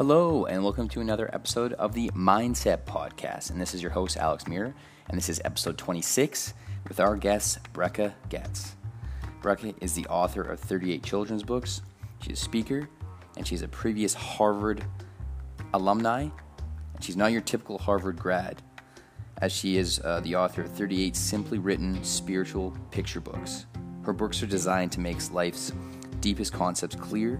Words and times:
Hello, 0.00 0.46
and 0.46 0.64
welcome 0.64 0.88
to 0.88 1.02
another 1.02 1.28
episode 1.34 1.74
of 1.74 1.92
the 1.92 2.08
Mindset 2.12 2.84
Podcast. 2.86 3.50
And 3.50 3.60
this 3.60 3.74
is 3.74 3.82
your 3.82 3.90
host, 3.90 4.16
Alex 4.16 4.48
Muir, 4.48 4.74
and 5.10 5.14
this 5.18 5.28
is 5.28 5.42
episode 5.44 5.76
26 5.76 6.54
with 6.88 7.00
our 7.00 7.16
guest, 7.16 7.58
Bracha 7.74 8.14
Goetz. 8.30 8.76
Bracha 9.42 9.74
is 9.82 9.92
the 9.92 10.06
author 10.06 10.40
of 10.40 10.58
38 10.58 11.02
children's 11.02 11.42
books. 11.42 11.82
She's 12.22 12.40
a 12.40 12.42
speaker, 12.42 12.88
and 13.36 13.46
she's 13.46 13.60
a 13.60 13.68
previous 13.68 14.14
Harvard 14.14 14.82
alumni. 15.74 16.22
And 16.22 17.04
she's 17.04 17.18
not 17.18 17.32
your 17.32 17.42
typical 17.42 17.76
Harvard 17.76 18.18
grad, 18.18 18.62
as 19.42 19.52
she 19.52 19.76
is 19.76 20.00
uh, 20.02 20.20
the 20.20 20.34
author 20.34 20.62
of 20.62 20.70
38 20.70 21.14
simply 21.14 21.58
written 21.58 22.02
spiritual 22.02 22.74
picture 22.90 23.20
books. 23.20 23.66
Her 24.04 24.14
books 24.14 24.42
are 24.42 24.46
designed 24.46 24.92
to 24.92 25.00
make 25.00 25.30
life's 25.30 25.74
deepest 26.22 26.54
concepts 26.54 26.96
clear 26.96 27.38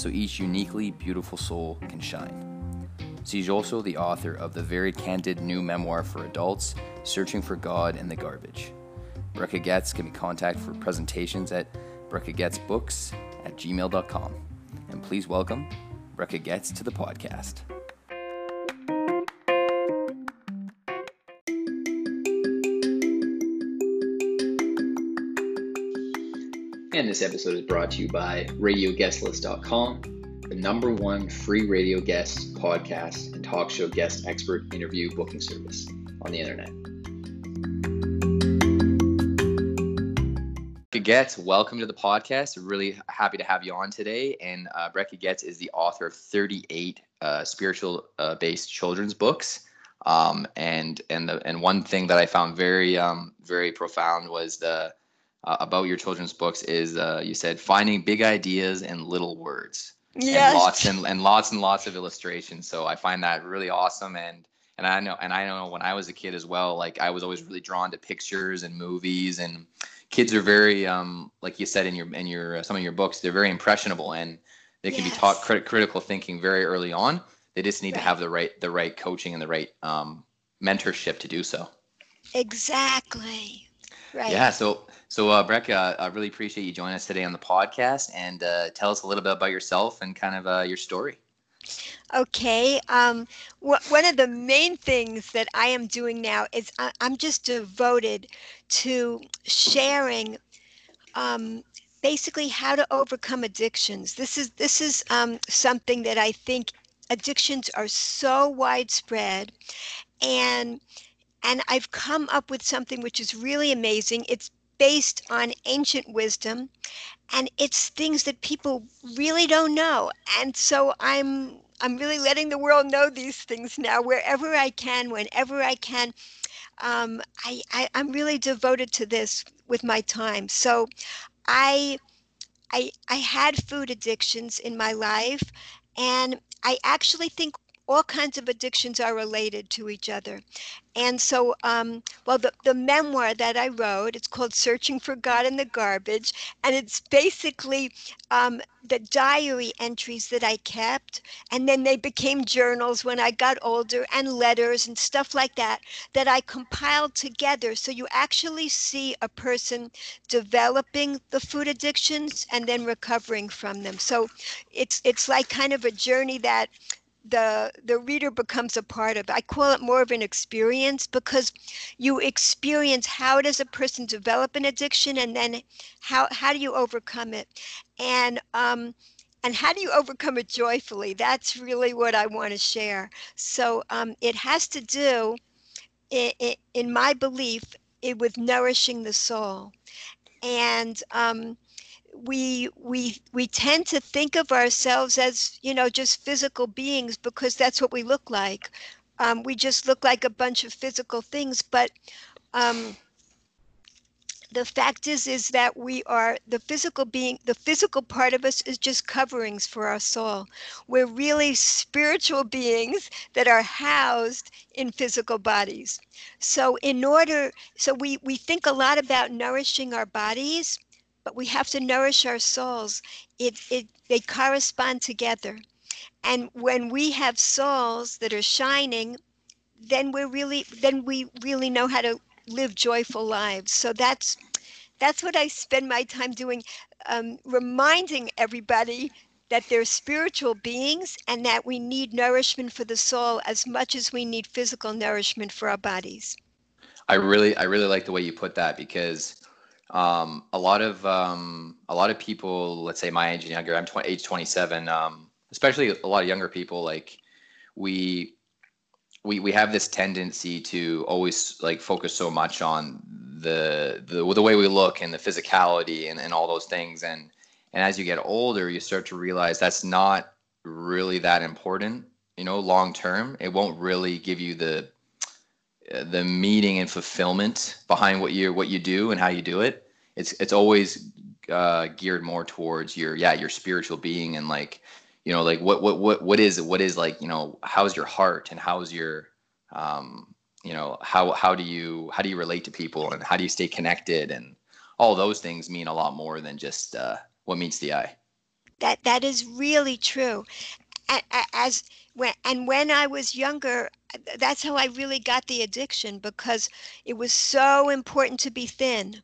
so 0.00 0.08
each 0.08 0.40
uniquely 0.40 0.90
beautiful 0.92 1.36
soul 1.36 1.78
can 1.88 2.00
shine. 2.00 2.88
She's 3.24 3.50
also 3.50 3.82
the 3.82 3.98
author 3.98 4.32
of 4.32 4.54
the 4.54 4.62
very 4.62 4.92
candid 4.92 5.40
new 5.40 5.62
memoir 5.62 6.02
for 6.02 6.24
adults, 6.24 6.74
Searching 7.02 7.40
for 7.40 7.56
God 7.56 7.96
in 7.96 8.08
the 8.08 8.16
Garbage. 8.16 8.72
Bracha 9.34 9.62
Goetz 9.62 9.92
can 9.92 10.06
be 10.06 10.10
contacted 10.10 10.62
for 10.62 10.74
presentations 10.74 11.50
at 11.52 11.66
breccagetzbooks 12.10 13.14
at 13.44 13.56
gmail.com. 13.56 14.34
And 14.90 15.02
please 15.02 15.28
welcome 15.28 15.66
Bracha 16.16 16.42
Goetz 16.42 16.72
to 16.72 16.84
the 16.84 16.92
podcast. 16.92 17.62
This 27.10 27.22
episode 27.22 27.56
is 27.56 27.62
brought 27.62 27.90
to 27.90 28.02
you 28.02 28.08
by 28.08 28.44
RadioGuestList.com, 28.60 30.00
the 30.48 30.54
number 30.54 30.94
one 30.94 31.28
free 31.28 31.66
radio 31.66 31.98
guest 31.98 32.54
podcast 32.54 33.34
and 33.34 33.42
talk 33.42 33.68
show 33.68 33.88
guest 33.88 34.28
expert 34.28 34.72
interview 34.72 35.12
booking 35.16 35.40
service 35.40 35.88
on 36.22 36.30
the 36.30 36.38
internet. 36.38 36.68
Goetz, 40.92 41.36
welcome 41.36 41.80
to 41.80 41.86
the 41.86 41.92
podcast. 41.92 42.56
Really 42.64 42.96
happy 43.08 43.38
to 43.38 43.42
have 43.44 43.64
you 43.64 43.74
on 43.74 43.90
today. 43.90 44.36
And 44.40 44.68
uh, 44.72 44.90
Bracha 44.90 45.20
Goetz 45.20 45.42
is 45.42 45.58
the 45.58 45.68
author 45.74 46.06
of 46.06 46.14
38 46.14 47.00
uh, 47.22 47.42
spiritual 47.42 48.04
uh, 48.20 48.36
based 48.36 48.72
children's 48.72 49.14
books. 49.14 49.66
Um, 50.06 50.46
and 50.54 51.02
and 51.10 51.28
the 51.28 51.44
and 51.44 51.60
one 51.60 51.82
thing 51.82 52.06
that 52.06 52.18
I 52.18 52.26
found 52.26 52.56
very 52.56 52.96
um, 52.96 53.34
very 53.42 53.72
profound 53.72 54.30
was 54.30 54.58
the 54.58 54.94
uh, 55.44 55.56
about 55.60 55.84
your 55.84 55.96
children's 55.96 56.32
books 56.32 56.62
is 56.64 56.96
uh, 56.96 57.20
you 57.24 57.34
said 57.34 57.58
finding 57.60 58.02
big 58.02 58.22
ideas 58.22 58.82
in 58.82 59.04
little 59.04 59.36
words. 59.36 59.94
Yes. 60.14 60.46
And 60.50 60.54
lots 60.54 60.84
and, 60.86 61.06
and 61.06 61.22
lots 61.22 61.52
and 61.52 61.60
lots 61.60 61.86
of 61.86 61.94
illustrations. 61.96 62.68
So 62.68 62.86
I 62.86 62.96
find 62.96 63.22
that 63.22 63.44
really 63.44 63.70
awesome 63.70 64.16
and 64.16 64.44
and 64.78 64.86
I 64.86 65.00
know 65.00 65.16
and 65.20 65.32
I 65.32 65.46
know 65.46 65.68
when 65.68 65.82
I 65.82 65.94
was 65.94 66.08
a 66.08 66.12
kid 66.12 66.34
as 66.34 66.46
well, 66.46 66.76
like 66.76 67.00
I 67.00 67.10
was 67.10 67.22
always 67.22 67.42
really 67.42 67.60
drawn 67.60 67.90
to 67.92 67.98
pictures 67.98 68.62
and 68.62 68.76
movies 68.76 69.38
and 69.38 69.66
kids 70.10 70.34
are 70.34 70.40
very 70.42 70.86
um 70.86 71.30
like 71.42 71.60
you 71.60 71.66
said 71.66 71.86
in 71.86 71.94
your 71.94 72.12
in 72.14 72.26
your 72.26 72.56
uh, 72.56 72.62
some 72.62 72.76
of 72.76 72.82
your 72.82 72.92
books, 72.92 73.20
they're 73.20 73.32
very 73.32 73.50
impressionable 73.50 74.12
and 74.12 74.38
they 74.82 74.90
can 74.90 75.04
Yes. 75.04 75.14
be 75.14 75.18
taught 75.20 75.42
crit- 75.42 75.66
critical 75.66 76.00
thinking 76.00 76.40
very 76.40 76.64
early 76.64 76.92
on. 76.92 77.20
They 77.54 77.62
just 77.62 77.82
need 77.82 77.94
to 77.94 78.00
have 78.00 78.18
the 78.18 78.28
right 78.28 78.58
the 78.60 78.70
right 78.70 78.96
coaching 78.96 79.32
and 79.34 79.42
the 79.42 79.48
right 79.48 79.68
um 79.82 80.24
mentorship 80.62 81.18
to 81.20 81.28
do 81.28 81.42
so. 81.42 81.68
Exactly. 82.34 83.68
Right. 84.12 84.30
Yeah. 84.32 84.50
So, 84.50 84.86
so 85.10 85.30
uh, 85.30 85.46
Bracha, 85.46 85.96
I 86.00 86.06
really 86.08 86.28
appreciate 86.28 86.64
you 86.64 86.72
joining 86.72 86.94
us 86.96 87.06
today 87.06 87.24
on 87.24 87.32
the 87.32 87.38
podcast 87.38 88.10
and 88.14 88.42
uh, 88.42 88.70
tell 88.70 88.90
us 88.92 89.02
a 89.02 89.08
little 89.08 89.24
bit 89.24 89.32
about 89.32 89.50
yourself 89.52 90.02
and 90.02 90.16
kind 90.16 90.36
of 90.36 90.46
uh, 90.46 90.62
your 90.62 90.78
story. 90.78 91.18
Okay. 92.14 92.80
Um, 92.88 93.26
wh- 93.60 93.90
one 93.90 94.04
of 94.06 94.16
the 94.16 94.28
main 94.28 94.76
things 94.76 95.32
that 95.32 95.48
I 95.54 95.66
am 95.68 95.86
doing 95.86 96.20
now 96.22 96.46
is 96.52 96.72
I- 96.78 96.92
I'm 97.00 97.16
just 97.16 97.44
devoted 97.44 98.26
to 98.82 99.20
sharing 99.44 100.38
um, 101.14 101.64
basically 102.02 102.48
how 102.48 102.76
to 102.76 102.86
overcome 102.90 103.44
addictions. 103.44 104.14
This 104.14 104.38
is 104.38 104.50
this 104.52 104.80
is 104.80 105.04
um, 105.10 105.38
something 105.48 106.02
that 106.04 106.18
I 106.18 106.32
think 106.32 106.72
addictions 107.10 107.70
are 107.70 107.88
so 107.88 108.48
widespread, 108.48 109.52
and 110.22 110.80
and 111.42 111.62
I've 111.68 111.90
come 111.90 112.28
up 112.32 112.50
with 112.50 112.62
something 112.62 113.00
which 113.00 113.20
is 113.20 113.34
really 113.34 113.72
amazing. 113.72 114.24
It's 114.28 114.50
based 114.80 115.22
on 115.30 115.54
ancient 115.66 116.12
wisdom, 116.12 116.70
and 117.32 117.50
it's 117.58 117.90
things 117.90 118.24
that 118.24 118.42
people 118.42 118.84
really 119.16 119.46
don't 119.46 119.74
know. 119.74 120.10
And 120.40 120.56
so 120.56 120.94
I'm 121.00 121.60
I'm 121.80 121.98
really 121.98 122.18
letting 122.18 122.50
the 122.50 122.58
world 122.58 122.86
know 122.90 123.10
these 123.10 123.42
things 123.44 123.78
now 123.78 124.02
wherever 124.02 124.54
I 124.56 124.70
can, 124.70 125.10
whenever 125.10 125.62
I 125.62 125.76
can. 125.76 126.14
Um, 126.80 127.22
I, 127.44 127.62
I 127.72 127.88
I'm 127.94 128.12
really 128.12 128.38
devoted 128.38 128.92
to 128.94 129.06
this 129.06 129.44
with 129.68 129.84
my 129.84 130.00
time. 130.02 130.48
So 130.48 130.88
I 131.48 131.98
I 132.72 132.92
I 133.08 133.16
had 133.16 133.64
food 133.68 133.90
addictions 133.90 134.58
in 134.58 134.76
my 134.76 134.92
life, 134.92 135.52
and 135.96 136.40
I 136.64 136.78
actually 136.84 137.28
think 137.28 137.56
all 137.90 138.04
kinds 138.04 138.38
of 138.38 138.48
addictions 138.48 139.00
are 139.00 139.16
related 139.16 139.68
to 139.70 139.90
each 139.90 140.08
other. 140.08 140.40
And 140.94 141.20
so, 141.20 141.54
um, 141.64 142.02
well, 142.26 142.38
the, 142.38 142.52
the 142.64 142.74
memoir 142.74 143.34
that 143.34 143.56
I 143.56 143.68
wrote, 143.68 144.16
it's 144.16 144.28
called 144.28 144.54
Searching 144.54 145.00
for 145.00 145.16
God 145.16 145.44
in 145.46 145.56
the 145.56 145.64
Garbage, 145.64 146.32
and 146.62 146.74
it's 146.74 147.00
basically 147.00 147.92
um, 148.30 148.60
the 148.84 148.98
diary 148.98 149.72
entries 149.80 150.28
that 150.28 150.44
I 150.44 150.56
kept, 150.58 151.20
and 151.50 151.68
then 151.68 151.82
they 151.82 151.96
became 151.96 152.44
journals 152.44 153.04
when 153.04 153.20
I 153.20 153.30
got 153.30 153.58
older, 153.62 154.06
and 154.12 154.32
letters 154.32 154.86
and 154.86 154.96
stuff 154.98 155.34
like 155.34 155.54
that, 155.56 155.80
that 156.12 156.28
I 156.28 156.40
compiled 156.40 157.14
together. 157.14 157.74
So 157.74 157.90
you 157.90 158.06
actually 158.10 158.68
see 158.68 159.14
a 159.22 159.28
person 159.28 159.90
developing 160.28 161.20
the 161.30 161.40
food 161.40 161.68
addictions 161.68 162.46
and 162.52 162.66
then 162.66 162.84
recovering 162.84 163.48
from 163.48 163.82
them. 163.82 163.98
So 163.98 164.28
it's 164.72 165.00
it's 165.04 165.28
like 165.28 165.48
kind 165.48 165.72
of 165.72 165.84
a 165.84 165.90
journey 165.90 166.38
that 166.38 166.68
the 167.24 167.72
the 167.82 167.98
reader 167.98 168.30
becomes 168.30 168.76
a 168.76 168.82
part 168.82 169.16
of. 169.16 169.28
I 169.30 169.40
call 169.40 169.72
it 169.72 169.80
more 169.80 170.02
of 170.02 170.10
an 170.10 170.22
experience 170.22 171.06
because 171.06 171.52
you 171.98 172.18
experience 172.20 173.06
how 173.06 173.40
does 173.42 173.60
a 173.60 173.66
person 173.66 174.06
develop 174.06 174.56
an 174.56 174.64
addiction 174.64 175.18
and 175.18 175.34
then 175.36 175.62
how 176.00 176.28
how 176.30 176.52
do 176.52 176.58
you 176.58 176.74
overcome 176.74 177.34
it? 177.34 177.48
And 177.98 178.40
um 178.54 178.94
and 179.42 179.56
how 179.56 179.72
do 179.72 179.80
you 179.80 179.90
overcome 179.92 180.38
it 180.38 180.48
joyfully? 180.48 181.14
That's 181.14 181.56
really 181.56 181.92
what 181.94 182.14
i 182.14 182.26
want 182.26 182.52
to 182.52 182.58
share. 182.58 183.10
So 183.36 183.82
um, 183.90 184.14
it 184.20 184.36
has 184.36 184.68
to 184.68 184.80
do 184.80 185.36
in, 186.10 186.32
in 186.74 186.92
my 186.92 187.12
belief 187.14 187.74
it, 188.02 188.18
with 188.18 188.36
nourishing 188.38 189.02
the 189.02 189.12
soul. 189.12 189.72
And 190.42 191.02
um, 191.12 191.56
we 192.14 192.68
we 192.76 193.20
we 193.32 193.46
tend 193.46 193.86
to 193.88 194.00
think 194.00 194.36
of 194.36 194.52
ourselves 194.52 195.18
as 195.18 195.58
you 195.62 195.74
know 195.74 195.88
just 195.88 196.24
physical 196.24 196.66
beings 196.66 197.16
because 197.16 197.54
that's 197.56 197.80
what 197.80 197.92
we 197.92 198.02
look 198.02 198.30
like. 198.30 198.70
Um, 199.18 199.42
we 199.42 199.54
just 199.54 199.86
look 199.86 200.04
like 200.04 200.24
a 200.24 200.30
bunch 200.30 200.64
of 200.64 200.72
physical 200.72 201.20
things 201.22 201.62
but 201.62 201.90
um, 202.54 202.96
the 204.52 204.64
fact 204.64 205.06
is 205.06 205.26
is 205.26 205.48
that 205.48 205.76
we 205.76 206.02
are 206.04 206.36
the 206.46 206.58
physical 206.58 207.04
being 207.04 207.38
the 207.44 207.54
physical 207.54 208.02
part 208.02 208.32
of 208.32 208.44
us 208.44 208.60
is 208.62 208.78
just 208.78 209.06
coverings 209.06 209.66
for 209.66 209.86
our 209.86 210.00
soul. 210.00 210.46
We're 210.88 211.06
really 211.06 211.54
spiritual 211.54 212.44
beings 212.44 213.10
that 213.34 213.46
are 213.46 213.62
housed 213.62 214.50
in 214.74 214.90
physical 214.92 215.38
bodies. 215.38 216.00
So 216.40 216.76
in 216.82 217.04
order 217.04 217.52
so 217.76 217.94
we 217.94 218.18
we 218.22 218.36
think 218.36 218.66
a 218.66 218.72
lot 218.72 218.98
about 218.98 219.30
nourishing 219.30 219.94
our 219.94 220.06
bodies 220.06 220.78
but 221.24 221.36
we 221.36 221.46
have 221.46 221.68
to 221.68 221.80
nourish 221.80 222.24
our 222.26 222.38
souls 222.38 223.02
it 223.38 223.60
it 223.70 223.86
they 224.08 224.20
correspond 224.20 225.02
together. 225.02 225.58
And 226.22 226.50
when 226.52 226.88
we 226.88 227.12
have 227.12 227.38
souls 227.38 228.18
that 228.18 228.32
are 228.32 228.42
shining 228.42 229.16
then 229.78 230.12
we're 230.12 230.28
really 230.28 230.64
then 230.80 231.04
we 231.04 231.26
really 231.42 231.70
know 231.70 231.88
how 231.88 232.02
to 232.02 232.18
live 232.48 232.74
joyful 232.74 233.24
lives. 233.24 233.72
So 233.72 233.92
that's 233.92 234.36
that's 234.98 235.22
what 235.22 235.36
i 235.36 235.48
spend 235.48 235.88
my 235.88 236.02
time 236.04 236.32
doing 236.32 236.62
um, 237.06 237.38
reminding 237.44 238.30
everybody 238.36 239.10
that 239.50 239.64
they're 239.68 239.84
spiritual 239.84 240.54
beings 240.54 241.16
and 241.26 241.44
that 241.44 241.66
we 241.66 241.78
need 241.78 242.14
nourishment 242.14 242.72
for 242.72 242.84
the 242.84 242.96
soul 242.96 243.40
as 243.44 243.66
much 243.66 243.94
as 243.94 244.12
we 244.12 244.24
need 244.24 244.46
physical 244.46 244.92
nourishment 244.94 245.52
for 245.52 245.68
our 245.68 245.76
bodies. 245.76 246.36
I 247.08 247.14
really, 247.14 247.56
I 247.56 247.64
really 247.64 247.86
like 247.86 248.04
the 248.04 248.12
way 248.12 248.20
you 248.20 248.32
put 248.32 248.54
that 248.54 248.76
because 248.76 249.39
um, 249.90 250.44
a 250.52 250.58
lot 250.58 250.80
of 250.82 251.04
um, 251.06 251.76
a 251.88 251.94
lot 251.94 252.10
of 252.10 252.18
people, 252.18 252.82
let's 252.82 253.00
say 253.00 253.10
my 253.10 253.32
age 253.32 253.42
and 253.42 253.50
younger, 253.50 253.76
I'm 253.76 253.86
20, 253.86 254.08
age 254.08 254.22
27, 254.22 254.88
um, 254.88 255.30
especially 255.50 255.88
a 255.88 256.06
lot 256.06 256.22
of 256.22 256.28
younger 256.28 256.48
people, 256.48 256.82
like 256.82 257.18
we 257.76 258.34
we 259.24 259.40
we 259.40 259.52
have 259.52 259.72
this 259.72 259.88
tendency 259.88 260.60
to 260.60 261.04
always 261.08 261.58
like 261.62 261.80
focus 261.80 262.14
so 262.14 262.30
much 262.30 262.62
on 262.62 263.02
the 263.40 264.02
the 264.06 264.32
the 264.34 264.42
way 264.42 264.56
we 264.56 264.66
look 264.66 265.02
and 265.02 265.12
the 265.12 265.18
physicality 265.18 266.10
and, 266.10 266.20
and 266.20 266.32
all 266.32 266.46
those 266.46 266.66
things 266.66 267.02
and 267.02 267.30
and 267.72 267.82
as 267.82 267.98
you 267.98 268.04
get 268.04 268.18
older 268.22 268.68
you 268.68 268.80
start 268.80 269.06
to 269.06 269.16
realize 269.16 269.58
that's 269.58 269.82
not 269.82 270.34
really 270.64 271.18
that 271.18 271.42
important. 271.42 272.06
You 272.36 272.44
know, 272.44 272.58
long 272.58 272.92
term, 272.92 273.36
it 273.40 273.52
won't 273.52 273.78
really 273.78 274.18
give 274.18 274.40
you 274.40 274.54
the 274.54 274.88
the 275.90 276.24
meaning 276.24 276.78
and 276.78 276.90
fulfillment 276.90 277.78
behind 277.88 278.20
what 278.20 278.32
you 278.32 278.52
what 278.52 278.68
you 278.68 278.78
do 278.78 279.10
and 279.10 279.20
how 279.20 279.28
you 279.28 279.42
do 279.42 279.60
it. 279.60 279.90
It's 280.16 280.32
it's 280.40 280.52
always 280.52 281.10
uh, 281.48 281.88
geared 281.96 282.22
more 282.22 282.44
towards 282.44 282.96
your 282.96 283.16
yeah 283.16 283.32
your 283.32 283.48
spiritual 283.48 283.96
being 283.96 284.36
and 284.36 284.48
like 284.48 284.82
you 285.24 285.32
know 285.32 285.42
like 285.42 285.60
what 285.60 285.82
what 285.82 285.98
what 285.98 286.22
what 286.22 286.40
is 286.40 286.60
what 286.60 286.80
is 286.80 286.96
like 286.96 287.20
you 287.20 287.28
know 287.28 287.58
how's 287.62 287.96
your 287.96 288.06
heart 288.06 288.50
and 288.50 288.60
how's 288.60 288.92
your 288.92 289.28
um 289.72 290.34
you 290.64 290.72
know 290.72 290.98
how 291.00 291.32
how 291.32 291.54
do 291.54 291.62
you 291.62 292.10
how 292.12 292.22
do 292.22 292.28
you 292.28 292.36
relate 292.36 292.64
to 292.64 292.70
people 292.70 293.12
and 293.12 293.22
how 293.22 293.36
do 293.36 293.42
you 293.42 293.48
stay 293.48 293.68
connected? 293.68 294.30
And 294.30 294.54
all 294.98 295.14
those 295.14 295.40
things 295.40 295.70
mean 295.70 295.86
a 295.86 295.94
lot 295.94 296.14
more 296.14 296.40
than 296.40 296.58
just 296.58 296.94
uh, 296.94 297.16
what 297.44 297.58
meets 297.58 297.78
the 297.78 297.94
eye. 297.94 298.16
That 298.80 299.02
that 299.04 299.24
is 299.24 299.44
really 299.46 299.96
true 299.96 300.44
as 301.52 301.82
when 302.14 302.34
and 302.44 302.66
when 302.66 302.90
i 302.90 303.06
was 303.06 303.34
younger 303.34 303.90
that's 304.38 304.62
how 304.62 304.76
i 304.76 304.86
really 304.86 305.18
got 305.18 305.46
the 305.46 305.62
addiction 305.62 306.18
because 306.18 306.68
it 307.04 307.14
was 307.14 307.32
so 307.32 307.88
important 307.88 308.38
to 308.40 308.50
be 308.50 308.66
thin. 308.66 309.22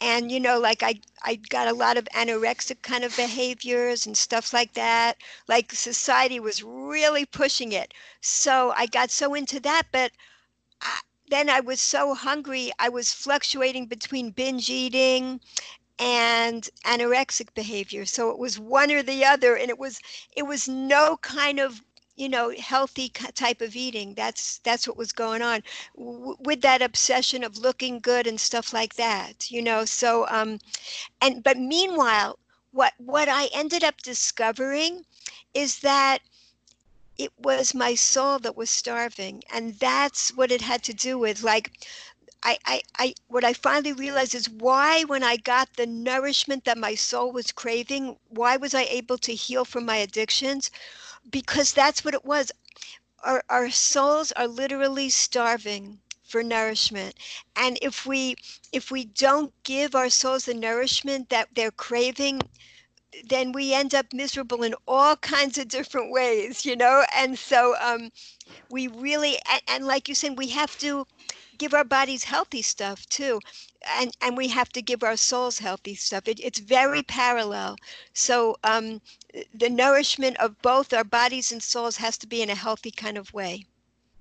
And 0.00 0.30
you 0.30 0.40
know 0.40 0.58
like 0.58 0.82
i 0.82 1.00
i 1.22 1.36
got 1.36 1.68
a 1.68 1.72
lot 1.72 1.96
of 1.96 2.06
anorexic 2.14 2.82
kind 2.82 3.04
of 3.04 3.16
behaviors 3.16 4.06
and 4.06 4.16
stuff 4.16 4.52
like 4.52 4.74
that. 4.74 5.16
Like 5.48 5.72
society 5.72 6.40
was 6.40 6.62
really 6.62 7.24
pushing 7.24 7.72
it. 7.72 7.94
So 8.20 8.72
i 8.76 8.86
got 8.86 9.10
so 9.10 9.34
into 9.34 9.60
that 9.60 9.84
but 9.92 10.12
I, 10.80 11.00
then 11.28 11.48
i 11.48 11.60
was 11.60 11.80
so 11.80 12.14
hungry 12.14 12.70
i 12.78 12.88
was 12.88 13.12
fluctuating 13.12 13.86
between 13.86 14.30
binge 14.30 14.68
eating 14.70 15.40
and 15.98 16.68
anorexic 16.84 17.54
behavior. 17.54 18.04
So 18.04 18.30
it 18.30 18.38
was 18.38 18.58
one 18.58 18.90
or 18.90 19.02
the 19.02 19.24
other 19.24 19.56
and 19.56 19.68
it 19.70 19.78
was 19.78 20.00
it 20.36 20.44
was 20.46 20.68
no 20.68 21.16
kind 21.18 21.58
of 21.60 21.82
you 22.16 22.28
know 22.28 22.50
healthy 22.58 23.08
type 23.08 23.60
of 23.60 23.74
eating. 23.76 24.14
That's 24.14 24.58
that's 24.58 24.86
what 24.88 24.96
was 24.96 25.12
going 25.12 25.42
on. 25.42 25.62
W- 25.96 26.36
with 26.40 26.60
that 26.62 26.82
obsession 26.82 27.42
of 27.44 27.58
looking 27.58 28.00
good 28.00 28.26
and 28.26 28.40
stuff 28.40 28.72
like 28.72 28.94
that 28.94 29.50
you 29.50 29.62
know 29.62 29.84
so 29.84 30.26
um 30.28 30.58
and 31.20 31.42
but 31.42 31.56
meanwhile 31.58 32.38
what 32.72 32.92
what 32.98 33.28
i 33.28 33.48
ended 33.54 33.82
up 33.84 33.96
discovering 34.02 35.04
is 35.54 35.80
that 35.80 36.18
it 37.18 37.32
was 37.38 37.74
my 37.74 37.94
soul 37.94 38.38
that 38.38 38.56
was 38.56 38.70
starving 38.70 39.42
and 39.52 39.74
that's 39.74 40.34
what 40.36 40.50
it 40.52 40.60
had 40.62 40.82
to 40.82 40.92
do 40.94 41.18
with 41.18 41.42
like 41.42 41.70
I, 42.44 42.58
I, 42.66 42.82
I, 42.98 43.14
what 43.28 43.44
I 43.44 43.54
finally 43.54 43.92
realized 43.92 44.34
is 44.34 44.48
why, 44.50 45.04
when 45.04 45.22
I 45.24 45.36
got 45.36 45.74
the 45.76 45.86
nourishment 45.86 46.64
that 46.64 46.78
my 46.78 46.94
soul 46.94 47.32
was 47.32 47.52
craving, 47.52 48.18
why 48.28 48.56
was 48.56 48.74
I 48.74 48.82
able 48.84 49.18
to 49.18 49.34
heal 49.34 49.64
from 49.64 49.86
my 49.86 49.96
addictions? 49.96 50.70
because 51.30 51.72
that's 51.72 52.04
what 52.04 52.14
it 52.14 52.24
was. 52.24 52.52
Our, 53.24 53.44
our 53.48 53.70
souls 53.70 54.32
are 54.32 54.46
literally 54.48 55.10
starving 55.10 56.00
for 56.22 56.42
nourishment 56.42 57.14
and 57.56 57.78
if 57.82 58.06
we 58.06 58.36
if 58.72 58.90
we 58.90 59.04
don't 59.04 59.52
give 59.64 59.94
our 59.94 60.10
souls 60.10 60.46
the 60.46 60.54
nourishment 60.54 61.28
that 61.30 61.48
they're 61.54 61.70
craving 61.70 62.40
then 63.28 63.52
we 63.52 63.72
end 63.74 63.94
up 63.94 64.12
miserable 64.12 64.62
in 64.62 64.74
all 64.86 65.16
kinds 65.16 65.58
of 65.58 65.68
different 65.68 66.10
ways 66.12 66.64
you 66.66 66.76
know 66.76 67.04
and 67.14 67.38
so 67.38 67.74
um 67.80 68.10
we 68.70 68.86
really 68.88 69.36
and, 69.50 69.62
and 69.68 69.86
like 69.86 70.08
you 70.08 70.14
said 70.14 70.36
we 70.38 70.48
have 70.48 70.76
to 70.78 71.06
give 71.58 71.74
our 71.74 71.84
bodies 71.84 72.24
healthy 72.24 72.62
stuff 72.62 73.06
too 73.06 73.40
and 73.98 74.16
and 74.20 74.36
we 74.36 74.48
have 74.48 74.70
to 74.70 74.82
give 74.82 75.02
our 75.02 75.16
souls 75.16 75.58
healthy 75.58 75.94
stuff 75.94 76.26
it, 76.28 76.40
it's 76.40 76.58
very 76.58 77.02
parallel 77.02 77.76
so 78.12 78.56
um 78.64 79.00
the 79.54 79.70
nourishment 79.70 80.36
of 80.38 80.60
both 80.62 80.92
our 80.92 81.04
bodies 81.04 81.52
and 81.52 81.62
souls 81.62 81.96
has 81.96 82.18
to 82.18 82.26
be 82.26 82.42
in 82.42 82.50
a 82.50 82.54
healthy 82.54 82.90
kind 82.90 83.18
of 83.18 83.32
way. 83.34 83.66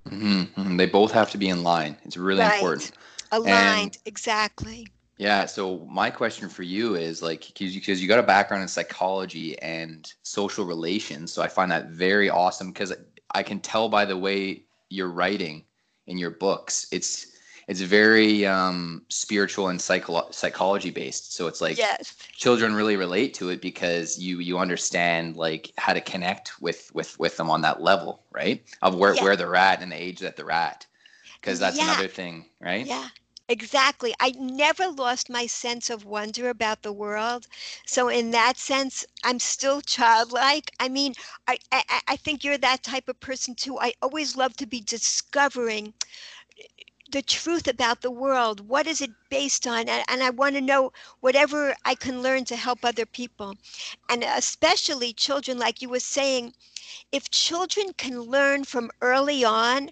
Mm-hmm. 0.08 0.42
mm-hmm. 0.42 0.78
They 0.78 0.86
both 0.86 1.12
have 1.12 1.32
to 1.32 1.38
be 1.38 1.50
in 1.50 1.64
line. 1.64 1.98
It's 2.04 2.18
really 2.18 2.42
right. 2.42 2.56
important. 2.56 2.92
Aligned, 3.32 3.96
and, 3.96 3.98
exactly. 4.06 4.88
Yeah. 5.18 5.46
So 5.46 5.88
my 5.90 6.10
question 6.10 6.50
for 6.50 6.64
you 6.64 6.96
is 6.96 7.22
like, 7.22 7.52
because 7.58 8.02
you 8.02 8.08
got 8.08 8.20
a 8.20 8.24
background 8.24 8.64
in 8.64 8.68
psychology 8.68 9.60
and 9.60 10.12
social 10.24 10.66
relations, 10.66 11.32
so 11.32 11.42
I 11.42 11.48
find 11.48 11.72
that 11.72 11.90
very 11.90 12.30
awesome 12.30 12.72
because 12.72 12.94
I 13.32 13.44
can 13.44 13.60
tell 13.60 13.90
by 13.90 14.06
the 14.06 14.18
way 14.18 14.64
you're 14.90 15.10
writing 15.10 15.64
in 16.08 16.18
your 16.18 16.32
books, 16.32 16.88
it's 16.92 17.28
it's 17.68 17.82
very 17.82 18.46
um, 18.46 19.04
spiritual 19.08 19.70
and 19.70 19.82
psycho- 19.82 20.30
psychology 20.32 20.90
based. 20.90 21.34
So 21.34 21.48
it's 21.48 21.62
like 21.62 21.78
yes. 21.78 22.16
children 22.34 22.76
really 22.76 22.98
relate 22.98 23.34
to 23.36 23.50
it 23.50 23.62
because 23.62 24.20
you 24.20 24.40
you 24.40 24.58
understand 24.58 25.38
like 25.38 25.72
how 25.78 25.94
to 25.94 26.02
connect 26.02 26.62
with 26.62 26.92
with 26.94 27.18
with 27.20 27.38
them 27.38 27.50
on 27.50 27.62
that 27.62 27.82
level, 27.82 28.24
right? 28.32 28.64
Of 28.82 28.96
where 28.96 29.16
yeah. 29.16 29.24
where 29.24 29.36
they're 29.36 29.56
at 29.56 29.82
and 29.82 29.92
the 29.92 30.02
age 30.02 30.20
that 30.20 30.36
they're 30.36 30.52
at. 30.52 30.86
Because 31.40 31.60
that's 31.60 31.78
yeah. 31.78 31.92
another 31.92 32.08
thing, 32.08 32.46
right? 32.62 32.86
Yeah. 32.86 33.08
Exactly. 33.54 34.16
I 34.20 34.32
never 34.32 34.88
lost 34.88 35.30
my 35.30 35.46
sense 35.46 35.90
of 35.92 36.06
wonder 36.06 36.50
about 36.50 36.82
the 36.82 36.92
world. 36.92 37.48
So 37.86 38.08
in 38.10 38.32
that 38.32 38.58
sense, 38.58 39.06
I'm 39.24 39.40
still 39.40 39.80
childlike. 39.82 40.72
I 40.80 40.90
mean, 40.90 41.14
I, 41.48 41.60
I, 41.72 42.02
I 42.08 42.16
think 42.18 42.44
you're 42.44 42.58
that 42.58 42.84
type 42.84 43.08
of 43.08 43.20
person 43.20 43.54
too. 43.56 43.80
I 43.80 43.94
always 44.02 44.36
love 44.36 44.56
to 44.58 44.66
be 44.66 44.82
discovering 44.82 45.94
the 47.12 47.22
truth 47.22 47.68
about 47.68 48.02
the 48.02 48.12
world. 48.12 48.68
What 48.68 48.88
is 48.88 49.02
it 49.02 49.12
based 49.30 49.68
on? 49.68 49.88
And, 49.88 50.04
and 50.08 50.24
I 50.24 50.30
want 50.32 50.56
to 50.56 50.62
know 50.62 50.92
whatever 51.20 51.76
I 51.86 51.96
can 51.96 52.22
learn 52.22 52.46
to 52.46 52.56
help 52.56 52.84
other 52.84 53.06
people. 53.06 53.56
And 54.10 54.24
especially 54.24 55.14
children, 55.14 55.58
like 55.60 55.82
you 55.82 55.90
were 55.90 56.00
saying, 56.00 56.54
if 57.12 57.30
children 57.32 57.94
can 57.98 58.22
learn 58.22 58.66
from 58.66 58.92
early 59.02 59.44
on 59.46 59.92